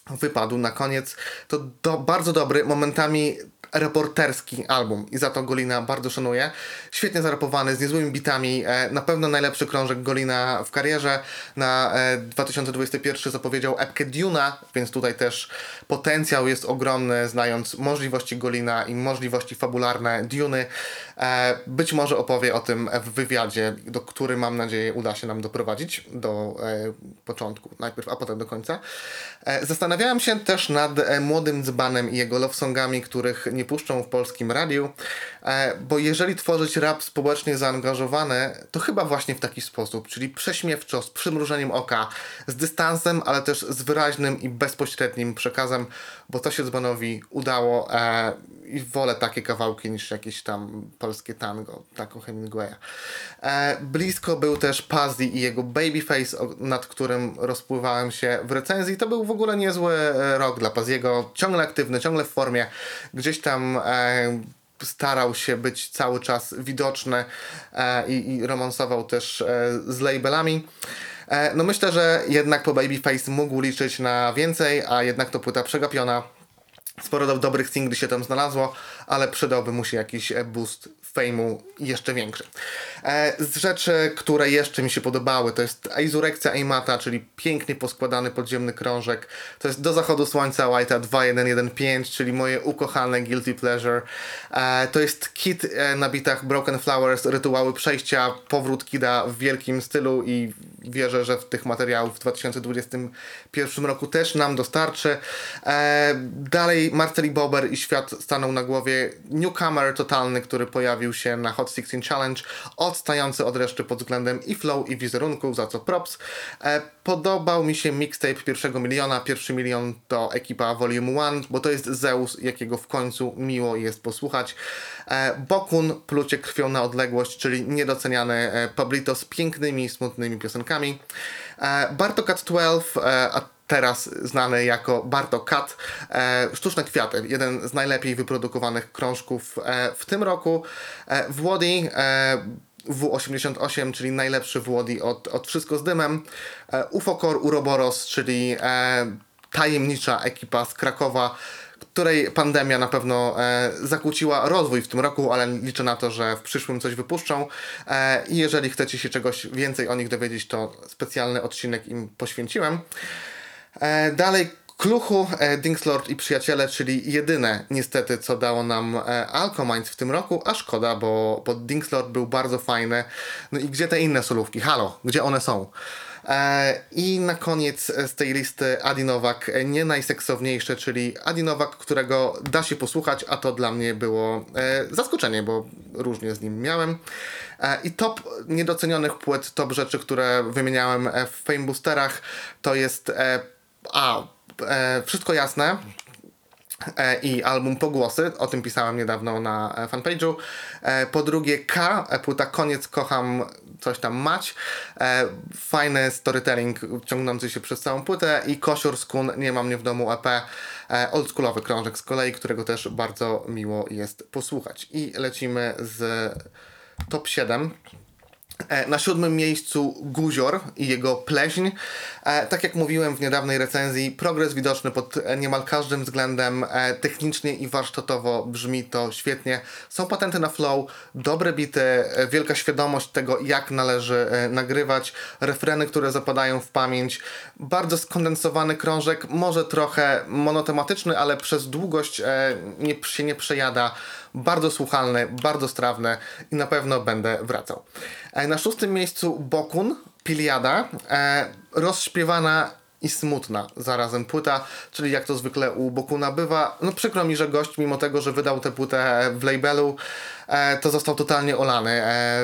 wypadł 0.09 0.57
na 0.57 0.71
koniec. 0.71 1.15
To 1.47 1.59
do, 1.83 1.97
bardzo 1.97 2.33
dobry, 2.33 2.65
momentami 2.65 3.37
reporterski 3.75 4.65
album 4.67 5.05
i 5.11 5.17
za 5.17 5.29
to 5.29 5.43
Golina 5.43 5.81
bardzo 5.81 6.09
szanuję. 6.09 6.51
Świetnie 6.91 7.21
zarapowany, 7.21 7.75
z 7.75 7.79
niezłymi 7.79 8.11
bitami, 8.11 8.63
e, 8.65 8.89
na 8.91 9.01
pewno 9.01 9.27
najlepszy 9.27 9.67
krążek 9.67 10.03
Golina 10.03 10.63
w 10.63 10.71
karierze. 10.71 11.19
Na 11.55 11.93
e, 11.95 12.17
2021 12.17 13.31
zapowiedział 13.31 13.75
epkę 13.79 14.05
Duna, 14.05 14.57
więc 14.75 14.91
tutaj 14.91 15.13
też 15.13 15.49
potencjał 15.87 16.47
jest 16.47 16.65
ogromny, 16.65 17.29
znając 17.29 17.77
możliwości 17.77 18.37
Golina 18.37 18.83
i 18.83 18.95
możliwości 18.95 19.55
fabularne 19.55 20.23
Duny. 20.23 20.65
E, 21.17 21.57
być 21.67 21.93
może 21.93 22.17
opowie 22.17 22.53
o 22.53 22.59
tym 22.59 22.89
w 23.03 23.09
wywiadzie, 23.09 23.75
do 23.87 24.01
który 24.01 24.37
mam 24.37 24.57
nadzieję 24.57 24.93
uda 24.93 25.15
się 25.15 25.27
nam 25.27 25.41
doprowadzić 25.41 26.05
do 26.11 26.55
e, 26.63 26.93
początku 27.25 27.69
najpierw, 27.79 28.09
a 28.09 28.15
potem 28.15 28.37
do 28.37 28.45
końca. 28.45 28.79
E, 29.45 29.65
Zastanawiałem 29.65 30.19
się 30.19 30.39
też 30.39 30.69
nad 30.69 30.99
e, 30.99 31.19
młodym 31.19 31.63
dzbanem 31.63 32.11
i 32.11 32.17
jego 32.17 32.39
love 32.39 32.53
songami, 32.53 33.01
których 33.01 33.47
nie 33.51 33.64
puszczą 33.65 34.03
w 34.03 34.07
polskim 34.07 34.51
radiu, 34.51 34.89
e, 35.43 35.77
bo 35.77 35.97
jeżeli 35.97 36.35
tworzyć 36.35 36.77
rap 36.77 37.03
społecznie 37.03 37.57
zaangażowany, 37.57 38.67
to 38.71 38.79
chyba 38.79 39.05
właśnie 39.05 39.35
w 39.35 39.39
taki 39.39 39.61
sposób, 39.61 40.07
czyli 40.07 40.29
prześmiewczo, 40.29 41.01
z 41.01 41.09
przymrużeniem 41.09 41.71
oka, 41.71 42.07
z 42.47 42.55
dystansem, 42.55 43.21
ale 43.25 43.41
też 43.41 43.59
z 43.61 43.81
wyraźnym 43.81 44.41
i 44.41 44.49
bezpośrednim 44.49 45.33
przekazem, 45.33 45.85
bo 46.29 46.39
to 46.39 46.51
się 46.51 46.63
dzbanowi 46.63 47.21
udało 47.29 47.93
e, 47.93 48.33
i 48.75 48.79
wolę 48.79 49.15
takie 49.15 49.41
kawałki 49.41 49.91
niż 49.91 50.11
jakieś 50.11 50.43
tam 50.43 50.91
polskie 50.99 51.33
tango, 51.33 51.83
tak 51.95 52.15
o 52.15 52.19
Hemingwaya. 52.19 52.75
E, 53.41 53.77
blisko 53.81 54.35
był 54.35 54.57
też 54.57 54.81
Pazzi 54.81 55.37
i 55.37 55.41
jego 55.41 55.63
Babyface, 55.63 56.37
nad 56.59 56.85
którym 56.85 57.35
rozpływałem 57.37 58.11
się 58.11 58.39
w 58.43 58.51
recenzji. 58.51 58.97
To 58.97 59.07
był 59.07 59.23
w 59.23 59.31
ogóle 59.31 59.57
niezły 59.57 59.93
e, 59.93 60.37
rok 60.37 60.59
dla 60.59 60.69
Paziego, 60.69 61.31
ciągle 61.33 61.63
aktywny, 61.63 61.99
ciągle 61.99 62.23
w 62.23 62.29
formie. 62.29 62.67
Gdzieś 63.13 63.41
tam 63.41 63.79
e, 63.85 64.39
starał 64.83 65.35
się 65.35 65.57
być 65.57 65.89
cały 65.89 66.19
czas 66.19 66.55
widoczny 66.57 67.25
e, 67.73 68.07
i, 68.07 68.35
i 68.35 68.47
romansował 68.47 69.03
też 69.03 69.41
e, 69.41 69.71
z 69.87 70.01
labelami. 70.01 70.67
E, 71.27 71.55
no 71.55 71.63
myślę, 71.63 71.91
że 71.91 72.23
jednak 72.27 72.63
po 72.63 72.73
Babyface 72.73 73.31
mógł 73.31 73.61
liczyć 73.61 73.99
na 73.99 74.33
więcej, 74.33 74.83
a 74.89 75.03
jednak 75.03 75.29
to 75.29 75.39
płyta 75.39 75.63
przegapiona. 75.63 76.34
Sporo 77.01 77.27
do- 77.27 77.37
dobrych 77.37 77.69
singli 77.69 77.95
się 77.95 78.07
tam 78.07 78.23
znalazło, 78.23 78.73
ale 79.07 79.27
przydałby 79.27 79.71
mu 79.71 79.85
się 79.85 79.97
jakiś 79.97 80.31
e, 80.31 80.45
boost 80.45 80.89
fejmu 81.13 81.63
jeszcze 81.79 82.13
większy. 82.13 82.43
E, 83.03 83.33
z 83.39 83.57
rzeczy, 83.57 84.13
które 84.15 84.49
jeszcze 84.49 84.83
mi 84.83 84.89
się 84.89 85.01
podobały, 85.01 85.51
to 85.51 85.61
jest 85.61 85.89
Aizurekcja 85.95 86.51
Aimata, 86.51 86.97
czyli 86.97 87.25
pięknie 87.35 87.75
poskładany 87.75 88.31
podziemny 88.31 88.73
krążek. 88.73 89.27
To 89.59 89.67
jest 89.67 89.81
Do 89.81 89.93
Zachodu 89.93 90.25
Słońca 90.25 90.67
White'a 90.67 90.99
2115, 90.99 92.13
czyli 92.17 92.33
moje 92.33 92.61
ukochane 92.61 93.21
Guilty 93.21 93.53
Pleasure. 93.55 94.01
E, 94.51 94.87
to 94.91 94.99
jest 94.99 95.33
kit 95.33 95.67
na 95.95 96.09
bitach 96.09 96.45
Broken 96.45 96.79
Flowers, 96.79 97.25
rytuały 97.25 97.73
przejścia, 97.73 98.31
powrót 98.47 98.85
Kida 98.85 99.25
w 99.27 99.37
wielkim 99.37 99.81
stylu 99.81 100.23
i 100.25 100.53
wierzę, 100.91 101.25
że 101.25 101.37
w 101.37 101.45
tych 101.45 101.65
materiałów 101.65 102.15
w 102.15 102.19
2021 102.19 103.85
roku 103.85 104.07
też 104.07 104.35
nam 104.35 104.55
dostarczy. 104.55 105.17
E, 105.65 106.13
dalej 106.31 106.91
Marceli 106.93 107.31
Bober 107.31 107.71
i 107.71 107.77
świat 107.77 108.11
stanął 108.19 108.51
na 108.51 108.63
głowie. 108.63 109.11
Newcomer 109.29 109.93
totalny, 109.93 110.41
który 110.41 110.67
pojawił 110.67 111.13
się 111.13 111.37
na 111.37 111.51
Hot 111.51 111.71
16 111.71 112.01
Challenge, 112.09 112.41
odstający 112.77 113.45
od 113.45 113.57
reszty 113.57 113.83
pod 113.83 113.99
względem 113.99 114.43
i 114.45 114.55
flow 114.55 114.89
i 114.89 114.97
wizerunku, 114.97 115.53
za 115.53 115.67
co 115.67 115.79
props. 115.79 116.17
E, 116.63 116.81
podobał 117.03 117.63
mi 117.63 117.75
się 117.75 117.91
mixtape 117.91 118.33
pierwszego 118.33 118.79
miliona. 118.79 119.19
Pierwszy 119.19 119.53
milion 119.53 119.93
to 120.07 120.33
ekipa 120.33 120.75
Volume 120.75 121.11
1, 121.11 121.43
bo 121.49 121.59
to 121.59 121.71
jest 121.71 121.85
Zeus, 121.85 122.37
jakiego 122.41 122.77
w 122.77 122.87
końcu 122.87 123.33
miło 123.37 123.75
jest 123.75 124.03
posłuchać. 124.03 124.55
E, 125.07 125.35
Bokun, 125.47 126.01
plucie 126.07 126.37
krwią 126.37 126.69
na 126.69 126.83
odległość, 126.83 127.37
czyli 127.37 127.67
niedoceniany 127.67 128.33
e, 128.33 128.67
Pablito 128.75 129.15
z 129.15 129.25
pięknymi, 129.25 129.89
smutnymi 129.89 130.37
piosenkami. 130.37 130.99
E, 131.59 131.93
Bartokat 131.93 132.43
12, 132.43 132.99
e, 132.99 133.03
a 133.33 133.55
teraz 133.67 134.09
znany 134.21 134.65
jako 134.65 135.03
Barto 135.03 135.39
Kat, 135.39 135.77
e, 136.09 136.49
Sztuczne 136.53 136.83
Kwiaty, 136.83 137.23
jeden 137.27 137.69
z 137.69 137.73
najlepiej 137.73 138.15
wyprodukowanych 138.15 138.91
krążków 138.91 139.59
w 139.97 140.05
tym 140.05 140.23
roku. 140.23 140.63
Włodi, 141.29 141.89
e, 141.93 142.37
W88, 142.89 143.91
czyli 143.91 144.11
najlepszy 144.11 144.59
Włodi 144.59 145.01
od, 145.01 145.27
od 145.27 145.47
Wszystko 145.47 145.77
z 145.77 145.83
dymem. 145.83 146.23
Ufokor 146.91 147.37
Uroboros, 147.41 148.05
czyli 148.05 148.57
tajemnicza 149.51 150.19
ekipa 150.19 150.65
z 150.65 150.73
Krakowa, 150.73 151.35
której 151.79 152.31
pandemia 152.31 152.79
na 152.79 152.87
pewno 152.87 153.43
e, 153.43 153.71
zakłóciła 153.81 154.49
rozwój 154.49 154.81
w 154.81 154.87
tym 154.87 154.99
roku, 154.99 155.33
ale 155.33 155.47
liczę 155.47 155.83
na 155.83 155.95
to, 155.95 156.11
że 156.11 156.35
w 156.35 156.41
przyszłym 156.41 156.79
coś 156.79 156.95
wypuszczą. 156.95 157.47
E, 157.87 158.23
I 158.27 158.37
jeżeli 158.37 158.69
chcecie 158.69 158.97
się 158.97 159.09
czegoś 159.09 159.47
więcej 159.47 159.87
o 159.87 159.95
nich 159.95 160.07
dowiedzieć, 160.07 160.47
to 160.47 160.81
specjalny 160.87 161.41
odcinek 161.41 161.87
im 161.87 162.09
poświęciłem. 162.17 162.79
E, 163.81 164.11
dalej 164.11 164.49
Kluchu, 164.77 165.27
e, 165.39 165.57
Dingslord 165.57 166.09
i 166.09 166.15
Przyjaciele, 166.15 166.67
czyli 166.67 167.11
jedyne 167.11 167.65
niestety, 167.69 168.17
co 168.17 168.37
dało 168.37 168.63
nam 168.63 168.95
e, 168.95 169.27
Alcominds 169.27 169.89
w 169.89 169.95
tym 169.95 170.11
roku, 170.11 170.41
a 170.45 170.53
szkoda, 170.53 170.95
bo, 170.95 171.43
bo 171.45 171.55
Dingslord 171.55 172.07
był 172.07 172.27
bardzo 172.27 172.59
fajny. 172.59 173.03
No 173.51 173.59
i 173.59 173.69
gdzie 173.69 173.87
te 173.87 174.01
inne 174.01 174.23
solówki? 174.23 174.59
Halo, 174.59 174.99
gdzie 175.05 175.23
one 175.23 175.41
są? 175.41 175.71
E, 176.27 176.81
I 176.91 177.19
na 177.19 177.35
koniec 177.35 177.91
z 178.07 178.15
tej 178.15 178.33
listy 178.33 178.83
Adi 178.83 179.03
Nowak, 179.03 179.49
e, 179.49 179.65
nie 179.65 179.85
najseksowniejszy, 179.85 180.75
czyli 180.75 181.17
Adi 181.25 181.43
Nowak, 181.43 181.69
którego 181.69 182.39
da 182.51 182.63
się 182.63 182.75
posłuchać, 182.75 183.25
a 183.29 183.37
to 183.37 183.51
dla 183.51 183.71
mnie 183.71 183.93
było 183.93 184.45
e, 184.55 184.85
zaskoczenie, 184.95 185.43
bo 185.43 185.65
różnie 185.93 186.35
z 186.35 186.41
nim 186.41 186.61
miałem. 186.61 186.97
I 187.83 187.91
top 187.91 188.21
niedocenionych 188.47 189.17
płyt, 189.17 189.53
top 189.53 189.71
rzeczy, 189.71 189.99
które 189.99 190.43
wymieniałem 190.49 191.09
w 191.31 191.43
Fame 191.45 191.65
Boosterach, 191.65 192.21
to 192.61 192.75
jest 192.75 193.11
a, 193.93 194.23
Wszystko 195.05 195.33
Jasne, 195.33 195.77
i 197.23 197.43
album 197.43 197.75
Pogłosy, 197.75 198.31
o 198.37 198.47
tym 198.47 198.61
pisałem 198.61 198.97
niedawno 198.97 199.39
na 199.39 199.75
e, 199.77 199.87
fanpage'u. 199.87 200.35
E, 200.81 201.05
po 201.05 201.23
drugie 201.23 201.59
K, 201.59 202.07
e, 202.09 202.19
płyta 202.19 202.45
Koniec, 202.45 202.87
kocham 202.87 203.43
coś 203.81 203.99
tam 203.99 204.15
mać. 204.15 204.55
E, 204.99 205.25
fajny 205.57 206.11
storytelling 206.11 206.79
ciągnący 207.05 207.49
się 207.49 207.59
przez 207.59 207.81
całą 207.81 208.03
płytę 208.03 208.41
i 208.47 208.57
Kosior 208.57 208.97
Skun, 208.97 209.31
Nie 209.37 209.53
mam 209.53 209.67
mnie 209.67 209.77
w 209.77 209.83
domu 209.83 210.11
EP, 210.11 210.25
e, 210.25 210.41
oldschoolowy 211.11 211.61
krążek 211.61 211.97
z 211.97 212.03
kolei, 212.03 212.31
którego 212.31 212.63
też 212.63 212.87
bardzo 212.87 213.45
miło 213.47 213.85
jest 213.91 214.27
posłuchać. 214.31 214.87
I 214.91 215.13
lecimy 215.17 215.73
z 215.79 216.33
top 217.09 217.27
7. 217.27 217.71
E, 218.69 218.87
Na 218.87 218.99
siódmym 218.99 219.35
miejscu 219.35 219.95
Guzior 220.01 220.59
i 220.77 220.87
jego 220.87 221.15
pleśń. 221.15 221.69
E, 222.23 222.47
tak 222.47 222.63
jak 222.63 222.75
mówiłem 222.75 223.15
w 223.15 223.21
niedawnej 223.21 223.57
recenzji, 223.57 224.11
progres 224.11 224.53
widoczny 224.53 224.91
pod 224.91 225.15
niemal 225.37 225.63
każdym 225.63 226.03
względem. 226.03 226.65
E, 226.69 226.93
technicznie 226.93 227.53
i 227.53 227.67
warsztatowo 227.67 228.45
brzmi 228.45 228.83
to 228.83 229.11
świetnie. 229.11 229.61
Są 229.89 230.07
patenty 230.07 230.39
na 230.39 230.49
flow, 230.49 230.85
dobre 231.15 231.53
bity, 231.53 232.03
wielka 232.31 232.55
świadomość 232.55 233.07
tego, 233.07 233.39
jak 233.39 233.71
należy 233.71 234.27
nagrywać, 234.49 235.13
refreny, 235.41 235.85
które 235.85 236.11
zapadają 236.11 236.59
w 236.59 236.67
pamięć. 236.67 237.19
Bardzo 237.59 237.97
skondensowany 237.97 238.75
krążek, 238.75 239.29
może 239.29 239.65
trochę 239.65 240.23
monotematyczny, 240.27 241.17
ale 241.17 241.37
przez 241.37 241.69
długość 241.69 242.21
nie, 242.79 242.95
się 243.03 243.23
nie 243.23 243.35
przejada 243.35 243.95
bardzo 244.35 244.71
słuchalny, 244.71 245.27
bardzo 245.27 245.67
strawny 245.67 246.17
i 246.51 246.55
na 246.55 246.67
pewno 246.67 247.01
będę 247.01 247.37
wracał. 247.41 247.83
E, 248.33 248.47
Na 248.47 248.57
szóstym 248.57 248.93
miejscu 248.93 249.39
Bokun, 249.39 249.95
Piliada, 250.23 250.89
e, 251.09 251.45
rozśpiewana 251.71 252.71
i 253.01 253.09
smutna 253.09 253.67
zarazem 253.77 254.25
płyta, 254.25 254.65
czyli 254.91 255.11
jak 255.11 255.25
to 255.25 255.35
zwykle 255.35 255.71
u 255.71 255.91
Bokuna 255.91 256.31
bywa. 256.31 256.77
No 256.81 256.91
przykro 256.91 257.23
mi, 257.23 257.35
że 257.35 257.47
gość 257.47 257.77
mimo 257.77 257.97
tego, 257.97 258.21
że 258.21 258.31
wydał 258.31 258.59
tę 258.59 258.71
płytę 258.71 259.31
w 259.35 259.43
labelu, 259.43 259.95
e, 260.47 260.77
to 260.77 260.89
został 260.89 261.15
totalnie 261.15 261.57
olany, 261.57 262.03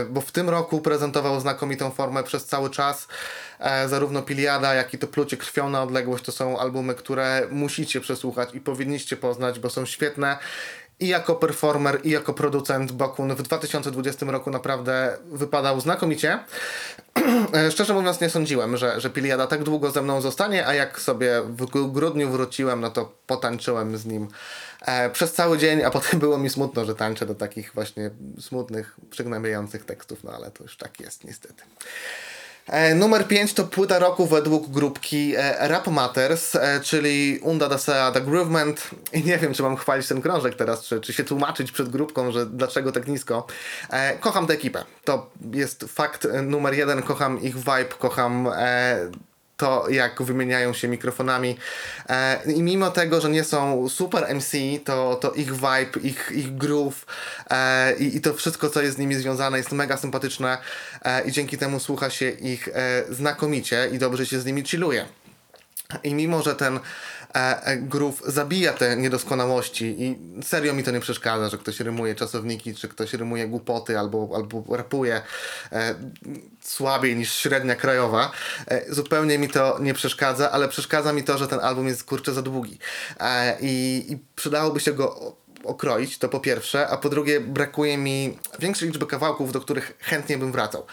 bo 0.09 0.21
w 0.21 0.31
tym 0.31 0.49
roku 0.49 0.81
prezentował 0.81 1.39
znakomitą 1.39 1.91
formę 1.91 2.23
przez 2.23 2.45
cały 2.45 2.69
czas. 2.69 3.07
Zarówno 3.87 4.21
Piliada, 4.21 4.73
jak 4.73 4.93
i 4.93 4.97
to 4.97 5.07
Plucie 5.07 5.37
Krwią 5.37 5.69
na 5.69 5.83
odległość 5.83 6.23
to 6.25 6.31
są 6.31 6.59
albumy, 6.59 6.95
które 6.95 7.47
musicie 7.51 8.01
przesłuchać 8.01 8.49
i 8.53 8.59
powinniście 8.59 9.17
poznać, 9.17 9.59
bo 9.59 9.69
są 9.69 9.85
świetne 9.85 10.37
i 11.01 11.07
jako 11.07 11.35
performer, 11.35 11.99
i 12.03 12.09
jako 12.09 12.33
producent 12.33 12.91
Bokun 12.91 13.35
w 13.35 13.41
2020 13.41 14.25
roku 14.25 14.51
naprawdę 14.51 15.17
wypadał 15.31 15.81
znakomicie. 15.81 16.39
E, 17.53 17.71
Szczerze 17.71 17.93
mówiąc 17.93 18.21
nie 18.21 18.29
sądziłem, 18.29 18.77
że, 18.77 19.01
że 19.01 19.09
Piliada 19.09 19.47
tak 19.47 19.63
długo 19.63 19.91
ze 19.91 20.01
mną 20.01 20.21
zostanie, 20.21 20.67
a 20.67 20.73
jak 20.73 20.99
sobie 20.99 21.41
w 21.41 21.65
gru- 21.65 21.91
grudniu 21.91 22.29
wróciłem, 22.29 22.81
no 22.81 22.89
to 22.89 23.13
potańczyłem 23.27 23.97
z 23.97 24.05
nim 24.05 24.27
e, 24.81 25.09
przez 25.09 25.33
cały 25.33 25.57
dzień, 25.57 25.83
a 25.83 25.91
potem 25.99 26.19
było 26.19 26.37
mi 26.37 26.49
smutno, 26.49 26.85
że 26.85 26.95
tańczę 26.95 27.25
do 27.25 27.35
takich 27.35 27.71
właśnie 27.73 28.11
smutnych, 28.39 28.95
przygnębiających 29.09 29.85
tekstów, 29.85 30.23
no 30.23 30.31
ale 30.31 30.51
to 30.51 30.63
już 30.63 30.77
tak 30.77 30.99
jest 30.99 31.23
niestety. 31.23 31.63
E, 32.71 32.95
numer 32.95 33.27
5 33.27 33.53
to 33.53 33.63
płyta 33.63 33.99
roku 33.99 34.27
według 34.27 34.69
grupki 34.69 35.33
e, 35.35 35.67
Rap 35.67 35.87
Matters, 35.87 36.55
e, 36.55 36.79
czyli 36.83 37.39
Unda 37.39 37.69
da 37.69 37.77
Sea 37.77 38.11
The 38.11 38.21
Groovement. 38.21 38.89
I 39.13 39.23
nie 39.23 39.37
wiem, 39.37 39.53
czy 39.53 39.63
mam 39.63 39.77
chwalić 39.77 40.07
ten 40.07 40.21
krążek 40.21 40.55
teraz, 40.55 40.83
czy, 40.83 41.01
czy 41.01 41.13
się 41.13 41.23
tłumaczyć 41.23 41.71
przed 41.71 41.89
grupką, 41.89 42.31
że 42.31 42.45
dlaczego 42.45 42.91
tak 42.91 43.07
nisko. 43.07 43.47
Kocham 44.19 44.47
tę 44.47 44.53
ekipę. 44.53 44.85
To 45.03 45.29
jest 45.53 45.85
fakt 45.87 46.27
numer 46.43 46.73
jeden. 46.73 47.01
Kocham 47.01 47.41
ich 47.41 47.55
vibe, 47.55 47.85
kocham 47.99 48.49
to, 49.61 49.89
jak 49.89 50.21
wymieniają 50.21 50.73
się 50.73 50.87
mikrofonami. 50.87 51.57
E, 52.09 52.39
I 52.45 52.63
mimo 52.63 52.91
tego, 52.91 53.21
że 53.21 53.29
nie 53.29 53.43
są 53.43 53.89
super 53.89 54.35
MC, 54.35 54.57
to, 54.85 55.15
to 55.15 55.31
ich 55.31 55.53
vibe, 55.53 55.99
ich, 56.03 56.31
ich 56.35 56.57
groove 56.57 57.05
e, 57.49 57.93
i, 57.97 58.15
i 58.17 58.21
to 58.21 58.33
wszystko, 58.33 58.69
co 58.69 58.81
jest 58.81 58.95
z 58.95 58.99
nimi 58.99 59.15
związane, 59.15 59.57
jest 59.57 59.71
mega 59.71 59.97
sympatyczne 59.97 60.57
e, 61.05 61.27
i 61.27 61.31
dzięki 61.31 61.57
temu 61.57 61.79
słucha 61.79 62.09
się 62.09 62.29
ich 62.29 62.67
e, 62.67 63.03
znakomicie 63.09 63.89
i 63.91 63.97
dobrze 63.97 64.25
się 64.25 64.39
z 64.39 64.45
nimi 64.45 64.63
chilluje. 64.63 65.05
I 66.03 66.13
mimo, 66.13 66.43
że 66.43 66.55
ten 66.55 66.79
e, 67.35 67.65
e, 67.65 67.77
groove 67.77 68.21
zabija 68.25 68.73
te 68.73 68.97
niedoskonałości 68.97 69.95
i 69.99 70.19
serio 70.43 70.73
mi 70.73 70.83
to 70.83 70.91
nie 70.91 70.99
przeszkadza, 70.99 71.49
że 71.49 71.57
ktoś 71.57 71.79
rymuje 71.79 72.15
czasowniki, 72.15 72.75
czy 72.75 72.87
ktoś 72.87 73.13
rymuje 73.13 73.47
głupoty 73.47 73.99
albo, 73.99 74.29
albo 74.35 74.63
rapuje 74.77 75.21
e, 75.71 75.95
słabiej 76.61 77.15
niż 77.15 77.33
średnia 77.33 77.75
krajowa. 77.75 78.31
Zupełnie 78.89 79.37
mi 79.37 79.49
to 79.49 79.77
nie 79.79 79.93
przeszkadza, 79.93 80.51
ale 80.51 80.67
przeszkadza 80.67 81.13
mi 81.13 81.23
to, 81.23 81.37
że 81.37 81.47
ten 81.47 81.59
album 81.59 81.87
jest 81.87 82.03
kurczę 82.03 82.33
za 82.33 82.41
długi 82.41 82.77
i, 83.61 84.05
i 84.09 84.17
przydałoby 84.35 84.79
się 84.79 84.93
go 84.93 85.35
okroić, 85.63 86.17
to 86.17 86.29
po 86.29 86.39
pierwsze, 86.39 86.87
a 86.87 86.97
po 86.97 87.09
drugie 87.09 87.39
brakuje 87.39 87.97
mi 87.97 88.37
większej 88.59 88.87
liczby 88.87 89.07
kawałków, 89.07 89.51
do 89.51 89.61
których 89.61 89.97
chętnie 89.99 90.37
bym 90.37 90.51
wracał. 90.51 90.85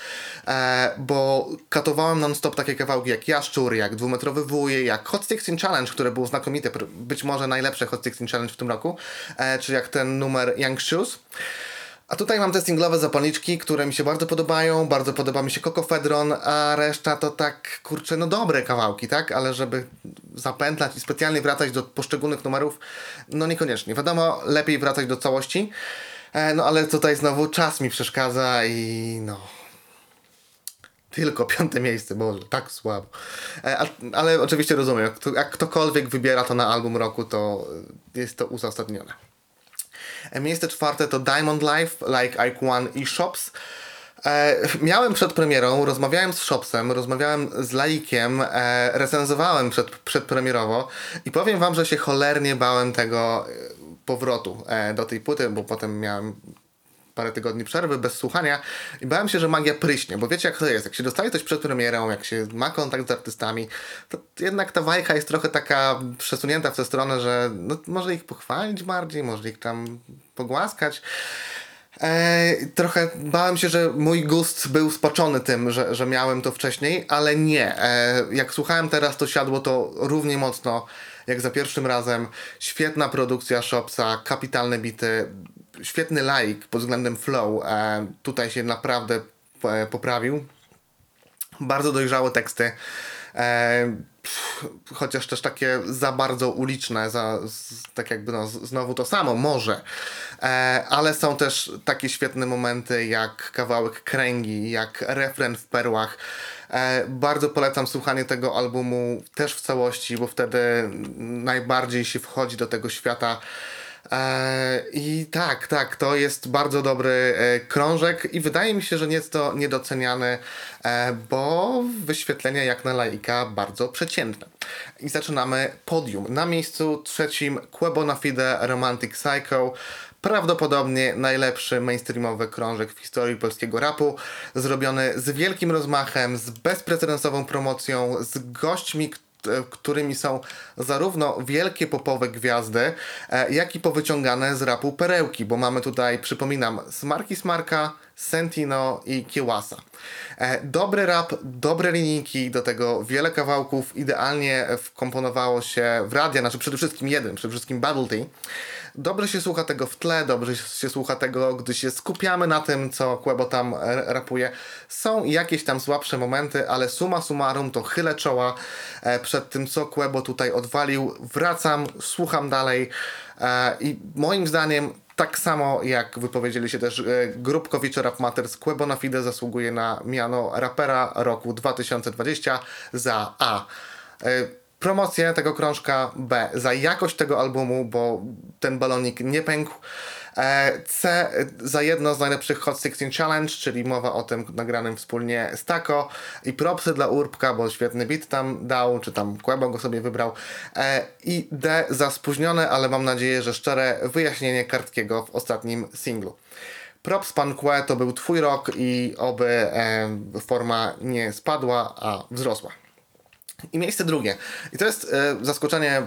E, 0.47 0.95
bo 0.99 1.49
katowałem 1.69 2.21
non-stop 2.21 2.57
takie 2.57 2.75
kawałki 2.75 3.11
jak 3.11 3.29
Jaszczur, 3.29 3.75
jak 3.75 3.97
Dwumetrowy 3.97 4.45
Wuje, 4.45 4.83
jak 4.83 5.09
Hot 5.09 5.27
Sixteen 5.27 5.59
Challenge, 5.59 5.91
które 5.91 6.11
było 6.11 6.27
znakomite, 6.27 6.71
być 6.87 7.25
może 7.25 7.47
najlepsze 7.47 7.87
Hot 7.87 8.05
Sixteen 8.05 8.29
Challenge 8.29 8.55
w 8.55 8.57
tym 8.57 8.69
roku, 8.69 8.97
e, 9.37 9.59
czy 9.59 9.73
jak 9.73 9.89
ten 9.89 10.19
numer 10.19 10.55
Young 10.57 10.83
Shoes. 10.83 11.19
A 12.09 12.17
tutaj 12.17 12.41
mam 12.41 12.53
te 12.53 12.61
singlowe 12.61 12.99
zapalniczki, 12.99 13.59
które 13.59 13.87
mi 13.87 13.95
się 13.95 14.05
bardzo 14.05 14.27
podobają, 14.27 14.87
bardzo 14.87 15.13
podoba 15.13 15.43
mi 15.43 15.51
się 15.51 15.61
Kokofedron, 15.61 16.35
a 16.43 16.77
reszta 16.77 17.17
to 17.17 17.31
tak, 17.31 17.81
kurczę, 17.83 18.17
no 18.17 18.27
dobre 18.27 18.63
kawałki, 18.63 19.09
tak? 19.09 19.33
Ale 19.33 19.55
żeby 19.55 19.87
zapętlać 20.35 20.97
i 20.97 21.01
specjalnie 21.01 21.41
wracać 21.41 21.71
do 21.71 21.83
poszczególnych 21.83 22.45
numerów, 22.45 22.79
no 23.29 23.47
niekoniecznie. 23.47 23.95
Wiadomo, 23.95 24.41
lepiej 24.45 24.79
wracać 24.79 25.07
do 25.07 25.17
całości, 25.17 25.71
e, 26.33 26.55
no 26.55 26.65
ale 26.65 26.87
tutaj 26.87 27.17
znowu 27.17 27.49
czas 27.49 27.81
mi 27.81 27.91
przeszkadza 27.91 28.65
i 28.65 29.19
no... 29.23 29.41
Tylko 31.11 31.45
piąte 31.57 31.81
miejsce, 31.81 32.15
bo 32.15 32.35
tak 32.35 32.73
słabo. 32.73 33.07
E, 33.65 33.87
ale 34.13 34.41
oczywiście 34.41 34.77
rozumiem, 34.77 35.11
jak 35.35 35.51
ktokolwiek 35.51 36.09
wybiera 36.09 36.45
to 36.45 36.55
na 36.55 36.69
album 36.69 36.97
roku, 36.97 37.25
to 37.25 37.67
jest 38.15 38.39
to 38.39 38.47
uzasadnione. 38.47 39.28
E, 40.31 40.41
miejsce 40.41 40.69
czwarte 40.69 41.09
to 41.09 41.19
Diamond 41.19 41.63
Life, 41.63 42.07
Like 42.07 42.47
Ike 42.49 42.71
One 42.71 42.89
i 42.95 43.07
Shops. 43.07 43.51
E, 44.27 44.57
miałem 44.81 45.15
przed 45.15 45.33
premierą, 45.33 45.85
rozmawiałem 45.85 46.33
z 46.33 46.39
Shopsem, 46.39 46.93
rozmawiałem 46.93 47.51
z 47.59 47.73
Laikiem, 47.73 48.43
e, 48.51 48.91
recenzowałem 48.99 49.71
przed, 49.71 49.91
przedpremierowo 49.91 50.89
i 51.25 51.31
powiem 51.31 51.59
wam, 51.59 51.75
że 51.75 51.87
się 51.87 51.97
cholernie 51.97 52.57
bałem 52.57 52.93
tego 52.93 53.47
e, 53.49 53.53
powrotu 54.07 54.63
e, 54.67 54.95
do 54.95 55.05
tej 55.05 55.21
płyty, 55.21 55.51
bo 55.51 55.65
potem 55.65 56.01
miałem 56.01 56.35
parę 57.19 57.33
tygodni 57.33 57.65
przerwy 57.65 57.99
bez 57.99 58.15
słuchania 58.15 58.61
i 59.01 59.07
bałem 59.07 59.29
się, 59.29 59.39
że 59.39 59.49
magia 59.49 59.75
pryśnie, 59.75 60.19
bo 60.19 60.29
wiecie 60.29 60.49
jak 60.49 60.59
to 60.59 60.67
jest, 60.67 60.85
jak 60.85 60.95
się 60.95 61.03
dostaje 61.03 61.31
coś 61.31 61.43
przed 61.43 61.61
premierą, 61.61 62.11
jak 62.11 62.25
się 62.25 62.47
ma 62.53 62.71
kontakt 62.71 63.09
z 63.09 63.11
artystami, 63.11 63.69
to 64.09 64.19
jednak 64.41 64.73
ta 64.73 64.83
wajcha 64.83 65.15
jest 65.15 65.29
trochę 65.29 65.49
taka 65.49 66.01
przesunięta 66.19 66.71
w 66.71 66.77
tę 66.77 66.85
stronę, 66.85 67.21
że 67.21 67.51
no, 67.55 67.77
może 67.87 68.15
ich 68.15 68.25
pochwalić 68.25 68.83
bardziej, 68.83 69.23
może 69.23 69.49
ich 69.49 69.59
tam 69.59 69.99
pogłaskać. 70.35 71.03
E, 72.01 72.55
trochę 72.75 73.11
bałem 73.15 73.57
się, 73.57 73.69
że 73.69 73.91
mój 73.93 74.25
gust 74.25 74.69
był 74.69 74.91
spaczony 74.91 75.41
tym, 75.41 75.71
że, 75.71 75.95
że 75.95 76.07
miałem 76.07 76.43
to 76.43 76.53
wcześniej, 76.53 77.05
ale 77.09 77.37
nie. 77.37 77.83
E, 77.83 78.25
jak 78.33 78.53
słuchałem 78.53 78.89
teraz, 78.89 79.17
to 79.17 79.27
siadło 79.27 79.61
to 79.61 79.93
równie 79.97 80.39
mocno 80.39 80.87
jak 81.27 81.41
za 81.41 81.51
pierwszym 81.51 81.87
razem. 81.87 82.27
Świetna 82.61 83.09
produkcja 83.09 83.63
Shopsa, 83.63 84.23
kapitalne 84.25 84.79
bity, 84.79 85.29
świetny 85.83 86.21
like 86.23 86.69
pod 86.71 86.81
względem 86.81 87.17
flow. 87.17 87.65
E, 87.65 88.07
tutaj 88.23 88.51
się 88.51 88.63
naprawdę 88.63 89.21
e, 89.65 89.87
poprawił. 89.87 90.45
Bardzo 91.61 91.93
dojrzałe 91.93 92.31
teksty. 92.31 92.73
E, 93.35 93.97
chociaż 94.95 95.27
też 95.27 95.41
takie 95.41 95.81
za 95.87 96.13
bardzo 96.13 96.51
uliczne, 96.51 97.11
za, 97.11 97.39
z, 97.49 97.83
tak 97.95 98.11
jakby 98.11 98.33
no, 98.33 98.47
znowu 98.47 98.95
to 98.95 99.05
samo, 99.05 99.35
może. 99.35 99.81
E, 100.43 100.85
ale 100.89 101.15
są 101.15 101.37
też 101.37 101.73
takie 101.85 102.09
świetne 102.09 102.47
momenty 102.47 103.07
jak 103.07 103.51
kawałek 103.53 104.03
kręgi, 104.03 104.71
jak 104.71 105.05
refren 105.09 105.57
w 105.57 105.65
perłach. 105.65 106.19
E, 106.71 107.05
bardzo 107.09 107.49
polecam 107.49 107.87
słuchanie 107.87 108.25
tego 108.25 108.57
albumu 108.57 109.23
też 109.35 109.55
w 109.55 109.61
całości, 109.61 110.17
bo 110.17 110.27
wtedy 110.27 110.59
najbardziej 111.19 112.05
się 112.05 112.19
wchodzi 112.19 112.57
do 112.57 112.67
tego 112.67 112.89
świata 112.89 113.41
I 114.93 115.27
tak, 115.31 115.67
tak, 115.67 115.97
to 115.97 116.17
jest 116.17 116.49
bardzo 116.49 116.83
dobry 116.83 117.11
e, 117.11 117.61
krążek 117.61 118.35
i 118.35 118.41
wydaje 118.41 118.75
mi 118.75 118.83
się, 118.83 118.99
że 118.99 119.07
nie 119.07 119.15
jest 119.15 119.33
to 119.33 119.53
niedoceniany, 119.55 120.39
e, 120.85 121.13
bo 121.31 121.83
wyświetlenia 122.05 122.65
jak 122.65 122.85
na 122.85 122.93
laika 122.93 123.47
bardzo 123.47 123.89
przeciętne. 123.89 124.47
I 125.01 125.09
zaczynamy 125.09 125.71
podium. 125.85 126.27
Na 126.29 126.47
miejscu 126.47 127.03
trzecim 127.05 127.59
Quebo 127.71 128.05
na 128.05 128.15
Fide 128.15 128.59
Romantic 128.61 129.13
Psycho. 129.13 129.73
Prawdopodobnie 130.21 131.15
najlepszy 131.17 131.81
mainstreamowy 131.81 132.49
krążek 132.49 132.93
w 132.93 132.99
historii 132.99 133.37
polskiego 133.37 133.81
rapu, 133.81 134.17
zrobiony 134.55 135.13
z 135.17 135.31
wielkim 135.31 135.71
rozmachem, 135.71 136.37
z 136.37 136.51
bezprecedensową 136.51 137.45
promocją, 137.45 138.17
z 138.21 138.53
gośćmi, 138.53 139.11
E, 139.11 139.28
którymi 139.71 140.15
są 140.15 140.41
zarówno 140.77 141.39
wielkie 141.45 141.87
popowe 141.87 142.29
gwiazdy, 142.29 142.93
e, 143.31 143.53
jak 143.53 143.75
i 143.75 143.81
powyciągane 143.81 144.57
z 144.57 144.63
rapu 144.63 144.93
perełki, 144.93 145.45
bo 145.45 145.57
mamy 145.57 145.81
tutaj, 145.81 146.19
przypominam, 146.19 146.81
Smarki 146.91 147.37
Smarka, 147.37 147.93
Sentino 148.17 149.01
i 149.07 149.25
Kiełasa. 149.25 149.77
E, 150.39 150.61
dobry 150.65 151.07
rap, 151.07 151.35
dobre 151.43 151.93
linijki, 151.93 152.51
do 152.51 152.63
tego 152.63 153.05
wiele 153.05 153.31
kawałków 153.31 153.97
idealnie 153.97 154.67
wkomponowało 154.83 155.63
się 155.63 156.05
w 156.07 156.13
radia, 156.13 156.41
znaczy 156.41 156.59
przede 156.59 156.77
wszystkim 156.77 157.09
jeden, 157.09 157.35
przede 157.35 157.53
wszystkim 157.53 157.81
Bubble 157.81 158.09
Tea. 158.09 158.27
Dobrze 159.01 159.29
się 159.29 159.41
słucha 159.41 159.65
tego 159.65 159.87
w 159.87 159.97
tle, 159.97 160.27
dobrze 160.27 160.57
się 160.57 160.89
słucha 160.89 161.17
tego, 161.17 161.55
gdy 161.55 161.75
się 161.75 161.91
skupiamy 161.91 162.47
na 162.47 162.61
tym, 162.61 162.91
co 162.91 163.17
Quebo 163.17 163.45
tam 163.45 163.75
rapuje. 164.07 164.51
Są 164.89 165.25
jakieś 165.25 165.65
tam 165.65 165.81
słabsze 165.81 166.19
momenty, 166.19 166.69
ale 166.71 166.89
suma 166.89 167.23
summarum 167.23 167.71
to 167.71 167.83
chylę 167.83 168.15
czoła 168.15 168.55
e, 169.03 169.19
przed 169.19 169.51
tym, 169.51 169.67
co 169.67 169.87
Quebo 169.87 170.23
tutaj 170.23 170.53
odwalił. 170.53 171.15
Wracam, 171.35 171.87
słucham 172.01 172.51
dalej 172.51 172.91
e, 173.41 173.77
i 173.81 173.99
moim 174.15 174.47
zdaniem 174.47 174.93
tak 175.17 175.39
samo 175.39 175.83
jak 175.83 176.19
wypowiedzieli 176.19 176.71
się 176.71 176.79
też 176.79 177.01
e, 177.01 177.05
grupkowicze 177.37 178.03
Rap 178.03 178.21
Matters, 178.21 178.57
Quebo 178.57 178.87
na 178.87 178.97
Fide 178.97 179.23
zasługuje 179.23 179.73
na 179.73 180.01
miano 180.05 180.51
rapera 180.55 181.13
roku 181.15 181.53
2020 181.53 182.61
za 182.93 183.35
A 183.39 183.67
promocję 184.79 185.33
tego 185.33 185.55
krążka, 185.55 186.11
B 186.17 186.51
za 186.55 186.73
jakość 186.73 187.17
tego 187.17 187.41
albumu, 187.41 187.85
bo 187.85 188.23
ten 188.61 188.79
balonik 188.79 189.21
nie 189.21 189.43
pękł, 189.43 189.75
e, 190.37 190.73
C 190.87 191.29
za 191.61 191.83
jedno 191.83 192.15
z 192.15 192.19
najlepszych 192.21 192.59
Hot 192.59 192.81
16 192.83 193.11
Challenge, 193.11 193.53
czyli 193.53 193.85
mowa 193.85 194.13
o 194.13 194.23
tym 194.23 194.45
nagranym 194.55 194.97
wspólnie 194.97 195.51
z 195.55 195.65
Taco 195.65 196.09
i 196.45 196.53
propsy 196.53 196.95
dla 196.95 197.09
Urbka, 197.09 197.55
bo 197.55 197.71
świetny 197.71 198.07
beat 198.07 198.27
tam 198.27 198.67
dał, 198.67 199.01
czy 199.01 199.13
tam 199.13 199.37
Kłebo 199.37 199.71
go 199.71 199.79
sobie 199.79 200.01
wybrał 200.01 200.33
e, 200.77 201.07
i 201.25 201.49
D 201.53 201.85
za 201.91 202.11
spóźnione, 202.11 202.71
ale 202.71 202.89
mam 202.89 203.05
nadzieję, 203.05 203.43
że 203.43 203.55
szczere 203.55 203.99
wyjaśnienie 204.03 204.65
Kartkiego 204.65 205.27
w 205.27 205.31
ostatnim 205.31 205.89
singlu. 205.95 206.37
Props 207.03 207.33
Pan 207.33 207.55
Kłe 207.55 207.83
to 207.87 207.97
był 207.97 208.13
twój 208.13 208.41
rok 208.41 208.71
i 208.77 209.15
oby 209.19 209.47
e, 209.47 210.09
forma 210.41 210.95
nie 211.01 211.33
spadła, 211.33 211.95
a 211.97 212.25
wzrosła. 212.31 212.88
I 213.73 213.79
miejsce 213.79 214.05
drugie. 214.05 214.37
I 214.73 214.79
to 214.79 214.85
jest 214.85 215.13
e, 215.13 215.37
zaskoczenie 215.43 216.03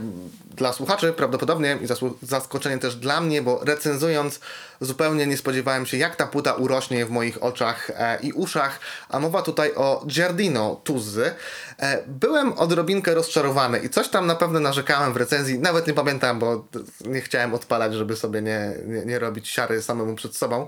dla 0.56 0.74
słuchaczy 0.74 1.14
prawdopodobnie 1.14 1.78
i 1.82 1.88
zaskoczenie 2.22 2.78
też 2.78 2.96
dla 2.96 3.22
mnie, 3.22 3.42
bo 3.42 3.60
recenzując 3.64 4.40
zupełnie 4.82 5.28
nie 5.28 5.38
spodziewałem 5.38 5.86
się, 5.86 5.98
jak 5.98 6.16
ta 6.16 6.28
płyta 6.28 6.54
urośnie 6.54 7.06
w 7.06 7.10
moich 7.10 7.44
oczach 7.44 7.90
e, 7.90 8.20
i 8.22 8.34
uszach. 8.34 8.80
A 9.10 9.20
mowa 9.20 9.42
tutaj 9.42 9.76
o 9.76 10.04
Giardino 10.08 10.82
Tuzzy. 10.84 11.32
E, 11.82 12.04
byłem 12.08 12.54
odrobinkę 12.54 13.14
rozczarowany 13.14 13.80
i 13.80 13.90
coś 13.90 14.10
tam 14.10 14.28
na 14.28 14.36
pewno 14.36 14.60
narzekałem 14.60 15.14
w 15.14 15.18
recenzji. 15.18 15.60
Nawet 15.60 15.88
nie 15.88 15.94
pamiętam, 15.94 16.40
bo 16.40 16.68
nie 17.06 17.22
chciałem 17.22 17.54
odpalać, 17.54 17.94
żeby 17.94 18.16
sobie 18.16 18.42
nie, 18.42 18.74
nie, 18.86 19.06
nie 19.06 19.20
robić 19.20 19.50
siary 19.50 19.82
samemu 19.82 20.16
przed 20.16 20.38
sobą. 20.38 20.68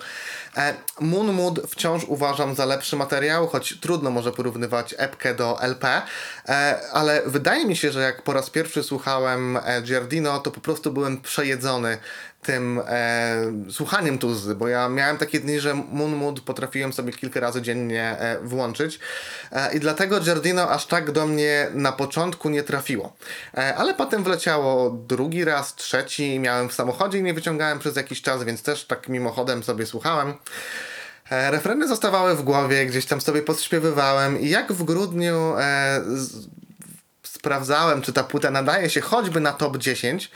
E, 0.58 0.74
Moon 1.00 1.34
Mood 1.34 1.60
wciąż 1.68 2.04
uważam 2.04 2.56
za 2.56 2.66
lepszy 2.66 2.96
materiał, 2.96 3.48
choć 3.48 3.80
trudno 3.80 4.12
może 4.12 4.32
porównywać 4.32 4.96
epkę 4.98 5.36
do 5.36 5.62
LP. 5.62 6.02
E, 6.50 6.80
ale 6.92 7.22
wydaje 7.26 7.66
mi 7.66 7.76
się, 7.76 7.92
że 7.92 8.02
jak 8.02 8.22
po 8.22 8.34
raz 8.34 8.50
pierwszy 8.50 8.84
słuchałem 8.84 9.60
Giardino, 9.82 10.40
to 10.40 10.52
po 10.52 10.62
prostu 10.62 10.92
byłem 10.92 11.22
przejedzony 11.22 11.98
tym 12.44 12.82
e, 12.88 13.54
słuchaniem 13.72 14.18
tuzy, 14.18 14.56
bo 14.56 14.68
ja 14.68 14.90
miałem 14.90 15.18
takie 15.18 15.40
dni, 15.40 15.60
że 15.60 15.74
Moon 15.74 16.16
Mood 16.16 16.42
potrafiłem 16.42 16.94
sobie 16.94 17.14
kilka 17.14 17.40
razy 17.40 17.62
dziennie 17.62 18.20
e, 18.20 18.40
włączyć 18.44 19.00
e, 19.52 19.76
i 19.76 19.80
dlatego 19.80 20.20
Giardino 20.20 20.70
aż 20.70 20.86
tak 20.86 21.12
do 21.12 21.28
mnie 21.28 21.68
na 21.74 21.92
początku 21.92 22.50
nie 22.50 22.64
trafiło. 22.64 23.16
E, 23.58 23.76
ale 23.76 23.94
potem 23.94 24.24
wleciało 24.24 24.90
drugi 24.90 25.46
raz, 25.46 25.76
trzeci, 25.76 26.40
miałem 26.40 26.70
w 26.70 26.74
samochodzie 26.74 27.18
i 27.18 27.24
nie 27.24 27.34
wyciągałem 27.34 27.80
przez 27.80 27.96
jakiś 27.96 28.22
czas, 28.22 28.44
więc 28.44 28.64
też 28.64 28.86
tak 28.86 29.10
mimochodem 29.10 29.64
sobie 29.64 29.86
słuchałem. 29.86 30.34
E, 31.32 31.52
refreny 31.52 31.88
zostawały 31.88 32.36
w 32.36 32.42
głowie, 32.42 32.86
gdzieś 32.86 33.06
tam 33.06 33.22
sobie 33.22 33.42
podśpiewywałem 33.42 34.40
i 34.40 34.50
jak 34.50 34.74
w 34.74 34.84
grudniu 34.84 35.56
e, 35.60 36.02
sprawdzałem, 37.24 38.02
czy 38.02 38.14
ta 38.14 38.24
płyta 38.24 38.52
nadaje 38.52 38.90
się 38.90 39.02
choćby 39.02 39.40
na 39.40 39.52
top 39.52 39.78
10, 39.78 40.32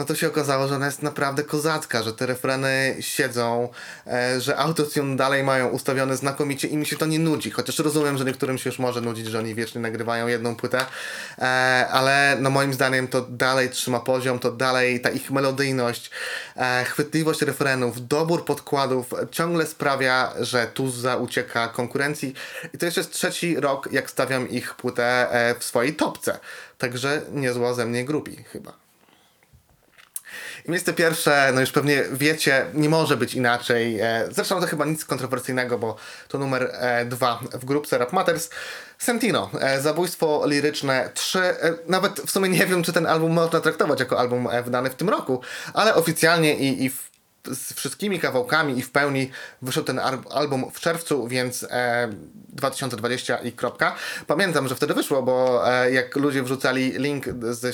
no 0.00 0.06
to 0.06 0.14
się 0.14 0.28
okazało, 0.28 0.68
że 0.68 0.74
ona 0.74 0.86
jest 0.86 1.02
naprawdę 1.02 1.42
kozacka, 1.42 2.02
że 2.02 2.12
te 2.12 2.26
refreny 2.26 2.96
siedzą, 3.00 3.68
e, 4.06 4.40
że 4.40 4.56
autotune 4.56 5.16
dalej 5.16 5.42
mają 5.42 5.68
ustawione 5.68 6.16
znakomicie 6.16 6.68
i 6.68 6.76
mi 6.76 6.86
się 6.86 6.96
to 6.96 7.06
nie 7.06 7.18
nudzi, 7.18 7.50
chociaż 7.50 7.78
rozumiem, 7.78 8.18
że 8.18 8.24
niektórym 8.24 8.58
się 8.58 8.70
już 8.70 8.78
może 8.78 9.00
nudzić, 9.00 9.26
że 9.26 9.38
oni 9.38 9.54
wiecznie 9.54 9.80
nagrywają 9.80 10.26
jedną 10.26 10.56
płytę, 10.56 10.86
e, 11.38 11.42
ale 11.90 12.36
no 12.40 12.50
moim 12.50 12.74
zdaniem 12.74 13.08
to 13.08 13.20
dalej 13.20 13.70
trzyma 13.70 14.00
poziom, 14.00 14.38
to 14.38 14.52
dalej 14.52 15.00
ta 15.00 15.10
ich 15.10 15.30
melodyjność, 15.30 16.10
e, 16.56 16.84
chwytliwość 16.84 17.42
refrenów, 17.42 18.08
dobór 18.08 18.44
podkładów 18.44 19.10
ciągle 19.30 19.66
sprawia, 19.66 20.32
że 20.40 20.66
Tuzza 20.66 21.16
ucieka 21.16 21.68
konkurencji 21.68 22.34
i 22.74 22.78
to 22.78 22.86
jeszcze 22.86 23.00
jest 23.00 23.12
trzeci 23.12 23.56
rok, 23.56 23.88
jak 23.92 24.10
stawiam 24.10 24.48
ich 24.48 24.74
płytę 24.74 25.30
e, 25.30 25.54
w 25.58 25.64
swojej 25.64 25.94
topce, 25.94 26.38
także 26.78 27.22
niezła 27.32 27.74
ze 27.74 27.86
mnie 27.86 28.04
grupi 28.04 28.36
chyba. 28.36 28.89
Miejsce 30.68 30.92
pierwsze, 30.92 31.50
no 31.54 31.60
już 31.60 31.72
pewnie 31.72 32.04
wiecie, 32.12 32.66
nie 32.74 32.88
może 32.88 33.16
być 33.16 33.34
inaczej. 33.34 34.00
E, 34.00 34.28
Zresztą 34.30 34.60
to 34.60 34.66
chyba 34.66 34.84
nic 34.84 35.04
kontrowersyjnego, 35.04 35.78
bo 35.78 35.96
to 36.28 36.38
numer 36.38 36.70
e, 36.72 37.04
dwa 37.04 37.40
w 37.52 37.64
grupce 37.64 37.98
Rap 37.98 38.12
Matters. 38.12 38.50
Sentino, 38.98 39.50
e, 39.60 39.80
zabójstwo 39.80 40.42
liryczne 40.46 41.10
3. 41.14 41.38
E, 41.38 41.74
nawet 41.86 42.20
w 42.20 42.30
sumie 42.30 42.48
nie 42.48 42.66
wiem, 42.66 42.82
czy 42.82 42.92
ten 42.92 43.06
album 43.06 43.32
można 43.32 43.60
traktować 43.60 44.00
jako 44.00 44.18
album 44.18 44.48
wydany 44.64 44.90
w 44.90 44.94
tym 44.94 45.08
roku, 45.08 45.40
ale 45.74 45.94
oficjalnie 45.94 46.54
i, 46.54 46.84
i 46.84 46.90
w 46.90 47.09
z 47.44 47.72
wszystkimi 47.72 48.20
kawałkami 48.20 48.78
i 48.78 48.82
w 48.82 48.90
pełni 48.90 49.30
wyszedł 49.62 49.86
ten 49.86 50.00
album 50.30 50.70
w 50.72 50.80
czerwcu, 50.80 51.28
więc 51.28 51.66
e, 51.70 52.08
2020 52.48 53.36
i 53.36 53.52
kropka. 53.52 53.94
Pamiętam, 54.26 54.68
że 54.68 54.74
wtedy 54.74 54.94
wyszło, 54.94 55.22
bo 55.22 55.62
e, 55.72 55.92
jak 55.92 56.16
ludzie 56.16 56.42
wrzucali 56.42 56.92
link 56.92 57.24
ze, 57.50 57.72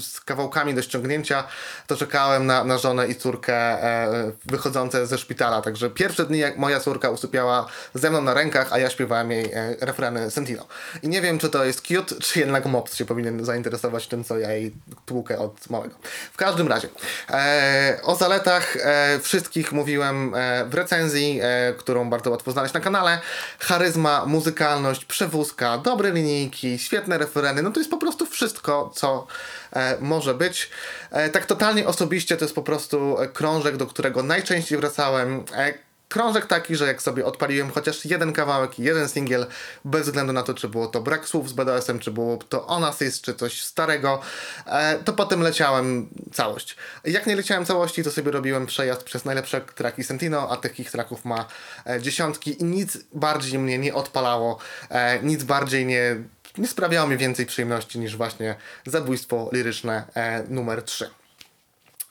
z 0.00 0.20
kawałkami 0.20 0.74
do 0.74 0.82
ściągnięcia, 0.82 1.44
to 1.86 1.96
czekałem 1.96 2.46
na, 2.46 2.64
na 2.64 2.78
żonę 2.78 3.08
i 3.08 3.14
córkę 3.14 3.54
e, 3.54 4.32
wychodzące 4.46 5.06
ze 5.06 5.18
szpitala. 5.18 5.62
Także 5.62 5.90
pierwsze 5.90 6.26
dni, 6.26 6.38
jak 6.38 6.56
moja 6.56 6.80
córka 6.80 7.10
usypiała 7.10 7.66
ze 7.94 8.10
mną 8.10 8.22
na 8.22 8.34
rękach, 8.34 8.72
a 8.72 8.78
ja 8.78 8.90
śpiewałem 8.90 9.30
jej 9.30 9.52
e, 9.52 9.76
refreny 9.80 10.30
Sentino. 10.30 10.66
I 11.02 11.08
nie 11.08 11.20
wiem, 11.20 11.38
czy 11.38 11.50
to 11.50 11.64
jest 11.64 11.80
cute, 11.80 12.14
czy 12.20 12.40
jednak 12.40 12.66
mops 12.66 12.94
się 12.94 13.04
powinien 13.04 13.44
zainteresować 13.44 14.06
tym, 14.06 14.24
co 14.24 14.38
ja 14.38 14.52
jej 14.52 14.72
tłukę 15.06 15.38
od 15.38 15.70
małego. 15.70 15.94
W 16.32 16.36
każdym 16.36 16.68
razie, 16.68 16.88
e, 17.30 17.98
o 18.02 18.16
zaletach 18.16 18.76
e, 18.82 19.20
wszystkich 19.22 19.72
mówiłem 19.72 20.34
e, 20.34 20.64
w 20.64 20.74
recenzji, 20.74 21.40
e, 21.42 21.74
którą 21.78 22.10
bardzo 22.10 22.30
łatwo 22.30 22.52
znaleźć 22.52 22.74
na 22.74 22.80
kanale. 22.80 23.20
Charyzma, 23.58 24.26
muzykalność, 24.26 25.04
przewózka, 25.04 25.78
dobre 25.78 26.10
linijki, 26.10 26.78
świetne 26.78 27.18
refereny. 27.18 27.62
No 27.62 27.70
to 27.70 27.80
jest 27.80 27.90
po 27.90 27.98
prostu 27.98 28.26
wszystko, 28.26 28.90
co 28.94 29.26
e, 29.72 29.96
może 30.00 30.34
być. 30.34 30.70
E, 31.10 31.30
tak 31.30 31.46
totalnie 31.46 31.86
osobiście 31.86 32.36
to 32.36 32.44
jest 32.44 32.54
po 32.54 32.62
prostu 32.62 33.20
e, 33.20 33.28
krążek, 33.28 33.76
do 33.76 33.86
którego 33.86 34.22
najczęściej 34.22 34.78
wracałem. 34.78 35.44
E, 35.56 35.74
Krążek 36.12 36.46
taki, 36.46 36.76
że 36.76 36.86
jak 36.86 37.02
sobie 37.02 37.26
odpaliłem 37.26 37.70
chociaż 37.70 38.04
jeden 38.04 38.32
kawałek, 38.32 38.78
jeden 38.78 39.08
singiel, 39.08 39.46
bez 39.84 40.06
względu 40.06 40.32
na 40.32 40.42
to, 40.42 40.54
czy 40.54 40.68
było 40.68 40.86
to 40.86 41.00
brak 41.00 41.28
słów 41.28 41.48
z 41.48 41.52
BDS-em, 41.52 41.98
czy 41.98 42.10
było 42.10 42.36
to 42.36 42.66
Onasys, 42.66 43.20
czy 43.20 43.34
coś 43.34 43.64
starego, 43.64 44.20
e, 44.66 44.98
to 44.98 45.12
potem 45.12 45.40
leciałem 45.40 46.08
całość. 46.32 46.76
Jak 47.04 47.26
nie 47.26 47.36
leciałem 47.36 47.64
całości, 47.64 48.04
to 48.04 48.10
sobie 48.10 48.30
robiłem 48.32 48.66
przejazd 48.66 49.02
przez 49.02 49.24
najlepsze 49.24 49.60
traki 49.60 50.04
Sentino, 50.04 50.48
a 50.50 50.56
takich 50.56 50.90
traków 50.90 51.24
ma 51.24 51.46
e, 51.86 52.02
dziesiątki 52.02 52.60
i 52.60 52.64
nic 52.64 52.98
bardziej 53.12 53.58
mnie 53.58 53.78
nie 53.78 53.94
odpalało, 53.94 54.58
e, 54.90 55.22
nic 55.22 55.44
bardziej 55.44 55.86
nie, 55.86 56.16
nie 56.58 56.68
sprawiało 56.68 57.08
mi 57.08 57.16
więcej 57.16 57.46
przyjemności 57.46 57.98
niż 57.98 58.16
właśnie 58.16 58.54
zabójstwo 58.86 59.50
liryczne 59.52 60.04
e, 60.14 60.44
numer 60.48 60.82
3. 60.82 61.10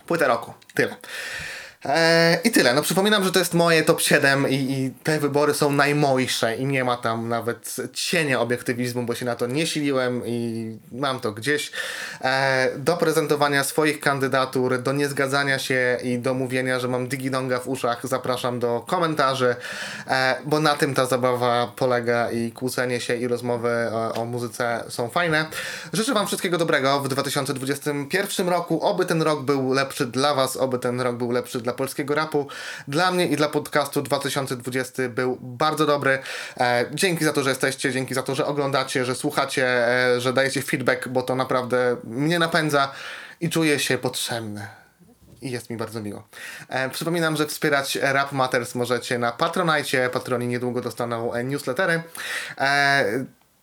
Płytę 0.05 0.27
roku. 0.27 0.53
Tyle. 0.73 0.95
Eee, 1.85 2.39
I 2.43 2.51
tyle. 2.51 2.73
No 2.73 2.81
przypominam, 2.81 3.23
że 3.23 3.31
to 3.31 3.39
jest 3.39 3.53
moje 3.53 3.83
top 3.83 4.01
7 4.01 4.49
i, 4.49 4.53
i 4.53 4.91
te 5.03 5.19
wybory 5.19 5.53
są 5.53 5.71
najmojsze 5.71 6.55
i 6.55 6.65
nie 6.65 6.83
ma 6.83 6.97
tam 6.97 7.29
nawet 7.29 7.75
cienia 7.93 8.41
obiektywizmu, 8.41 9.03
bo 9.03 9.15
się 9.15 9.25
na 9.25 9.35
to 9.35 9.47
nie 9.47 9.67
siliłem 9.67 10.21
i 10.25 10.77
mam 10.91 11.19
to 11.19 11.31
gdzieś. 11.31 11.71
Eee, 12.21 12.69
do 12.77 12.97
prezentowania 12.97 13.63
swoich 13.63 13.99
kandydatur, 13.99 14.81
do 14.81 14.93
niezgadzania 14.93 15.59
się 15.59 15.97
i 16.03 16.19
do 16.19 16.33
mówienia, 16.33 16.79
że 16.79 16.87
mam 16.87 17.07
digidonga 17.07 17.59
w 17.59 17.67
uszach 17.67 18.07
zapraszam 18.07 18.59
do 18.59 18.83
komentarzy, 18.87 19.55
eee, 20.07 20.35
bo 20.45 20.59
na 20.59 20.75
tym 20.75 20.93
ta 20.93 21.05
zabawa 21.05 21.71
polega 21.75 22.31
i 22.31 22.51
kłócenie 22.51 23.01
się 23.01 23.15
i 23.15 23.27
rozmowy 23.27 23.69
o, 23.91 24.13
o 24.13 24.25
muzyce 24.25 24.83
są 24.89 25.09
fajne. 25.09 25.45
Życzę 25.93 26.13
wam 26.13 26.27
wszystkiego 26.27 26.57
dobrego 26.57 26.99
w 26.99 27.07
2021 27.07 28.49
roku. 28.49 28.81
Oby 28.81 29.05
ten 29.05 29.21
rok 29.21 29.43
był 29.43 29.73
lepszy 29.73 30.05
dla 30.05 30.33
was, 30.33 30.57
oby 30.57 30.79
ten 30.79 31.01
rok 31.01 31.15
był 31.15 31.31
lepszy 31.31 31.61
dla 31.61 31.70
polskiego 31.73 32.15
rapu. 32.15 32.47
Dla 32.87 33.11
mnie 33.11 33.27
i 33.27 33.35
dla 33.35 33.49
podcastu 33.49 34.01
2020 34.01 35.09
był 35.09 35.37
bardzo 35.41 35.85
dobry. 35.85 36.19
E, 36.57 36.85
dzięki 36.93 37.25
za 37.25 37.33
to, 37.33 37.43
że 37.43 37.49
jesteście, 37.49 37.91
dzięki 37.91 38.13
za 38.13 38.23
to, 38.23 38.35
że 38.35 38.45
oglądacie, 38.45 39.05
że 39.05 39.15
słuchacie, 39.15 39.67
e, 39.87 40.21
że 40.21 40.33
dajecie 40.33 40.61
feedback, 40.61 41.07
bo 41.07 41.21
to 41.21 41.35
naprawdę 41.35 41.97
mnie 42.03 42.39
napędza 42.39 42.91
i 43.41 43.49
czuję 43.49 43.79
się 43.79 43.97
potrzebny. 43.97 44.67
I 45.41 45.51
jest 45.51 45.69
mi 45.69 45.77
bardzo 45.77 46.01
miło. 46.01 46.27
E, 46.69 46.89
przypominam, 46.89 47.35
że 47.35 47.47
wspierać 47.47 47.95
Rap 48.01 48.31
Matters 48.31 48.75
możecie 48.75 49.19
na 49.19 49.31
Patronite. 49.31 50.09
Patroni 50.09 50.47
niedługo 50.47 50.81
dostaną 50.81 51.33
e, 51.33 51.43
newslettery. 51.43 52.03
E, 52.57 53.05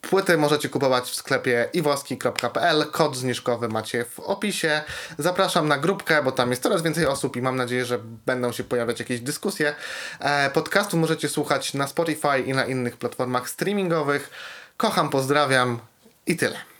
Płyty 0.09 0.38
możecie 0.38 0.68
kupować 0.68 1.11
w 1.11 1.14
sklepie 1.14 1.68
iwoski.pl. 1.73 2.87
Kod 2.92 3.16
zniżkowy 3.16 3.68
macie 3.68 4.05
w 4.05 4.21
opisie. 4.21 4.83
Zapraszam 5.18 5.68
na 5.68 5.79
grupkę, 5.79 6.23
bo 6.23 6.33
tam 6.33 6.51
jest 6.51 6.62
coraz 6.62 6.83
więcej 6.83 7.07
osób 7.07 7.37
i 7.37 7.42
mam 7.42 7.57
nadzieję, 7.57 7.85
że 7.85 7.99
będą 8.27 8.53
się 8.53 8.64
pojawiać 8.64 8.99
jakieś 8.99 9.21
dyskusje. 9.21 9.75
E, 10.21 10.51
podcastu 10.51 10.97
możecie 10.97 11.29
słuchać 11.29 11.75
na 11.75 11.87
Spotify 11.87 12.40
i 12.47 12.53
na 12.53 12.64
innych 12.66 12.97
platformach 12.97 13.49
streamingowych. 13.51 14.31
Kocham, 14.77 15.11
pozdrawiam 15.11 15.79
i 16.27 16.37
tyle. 16.37 16.78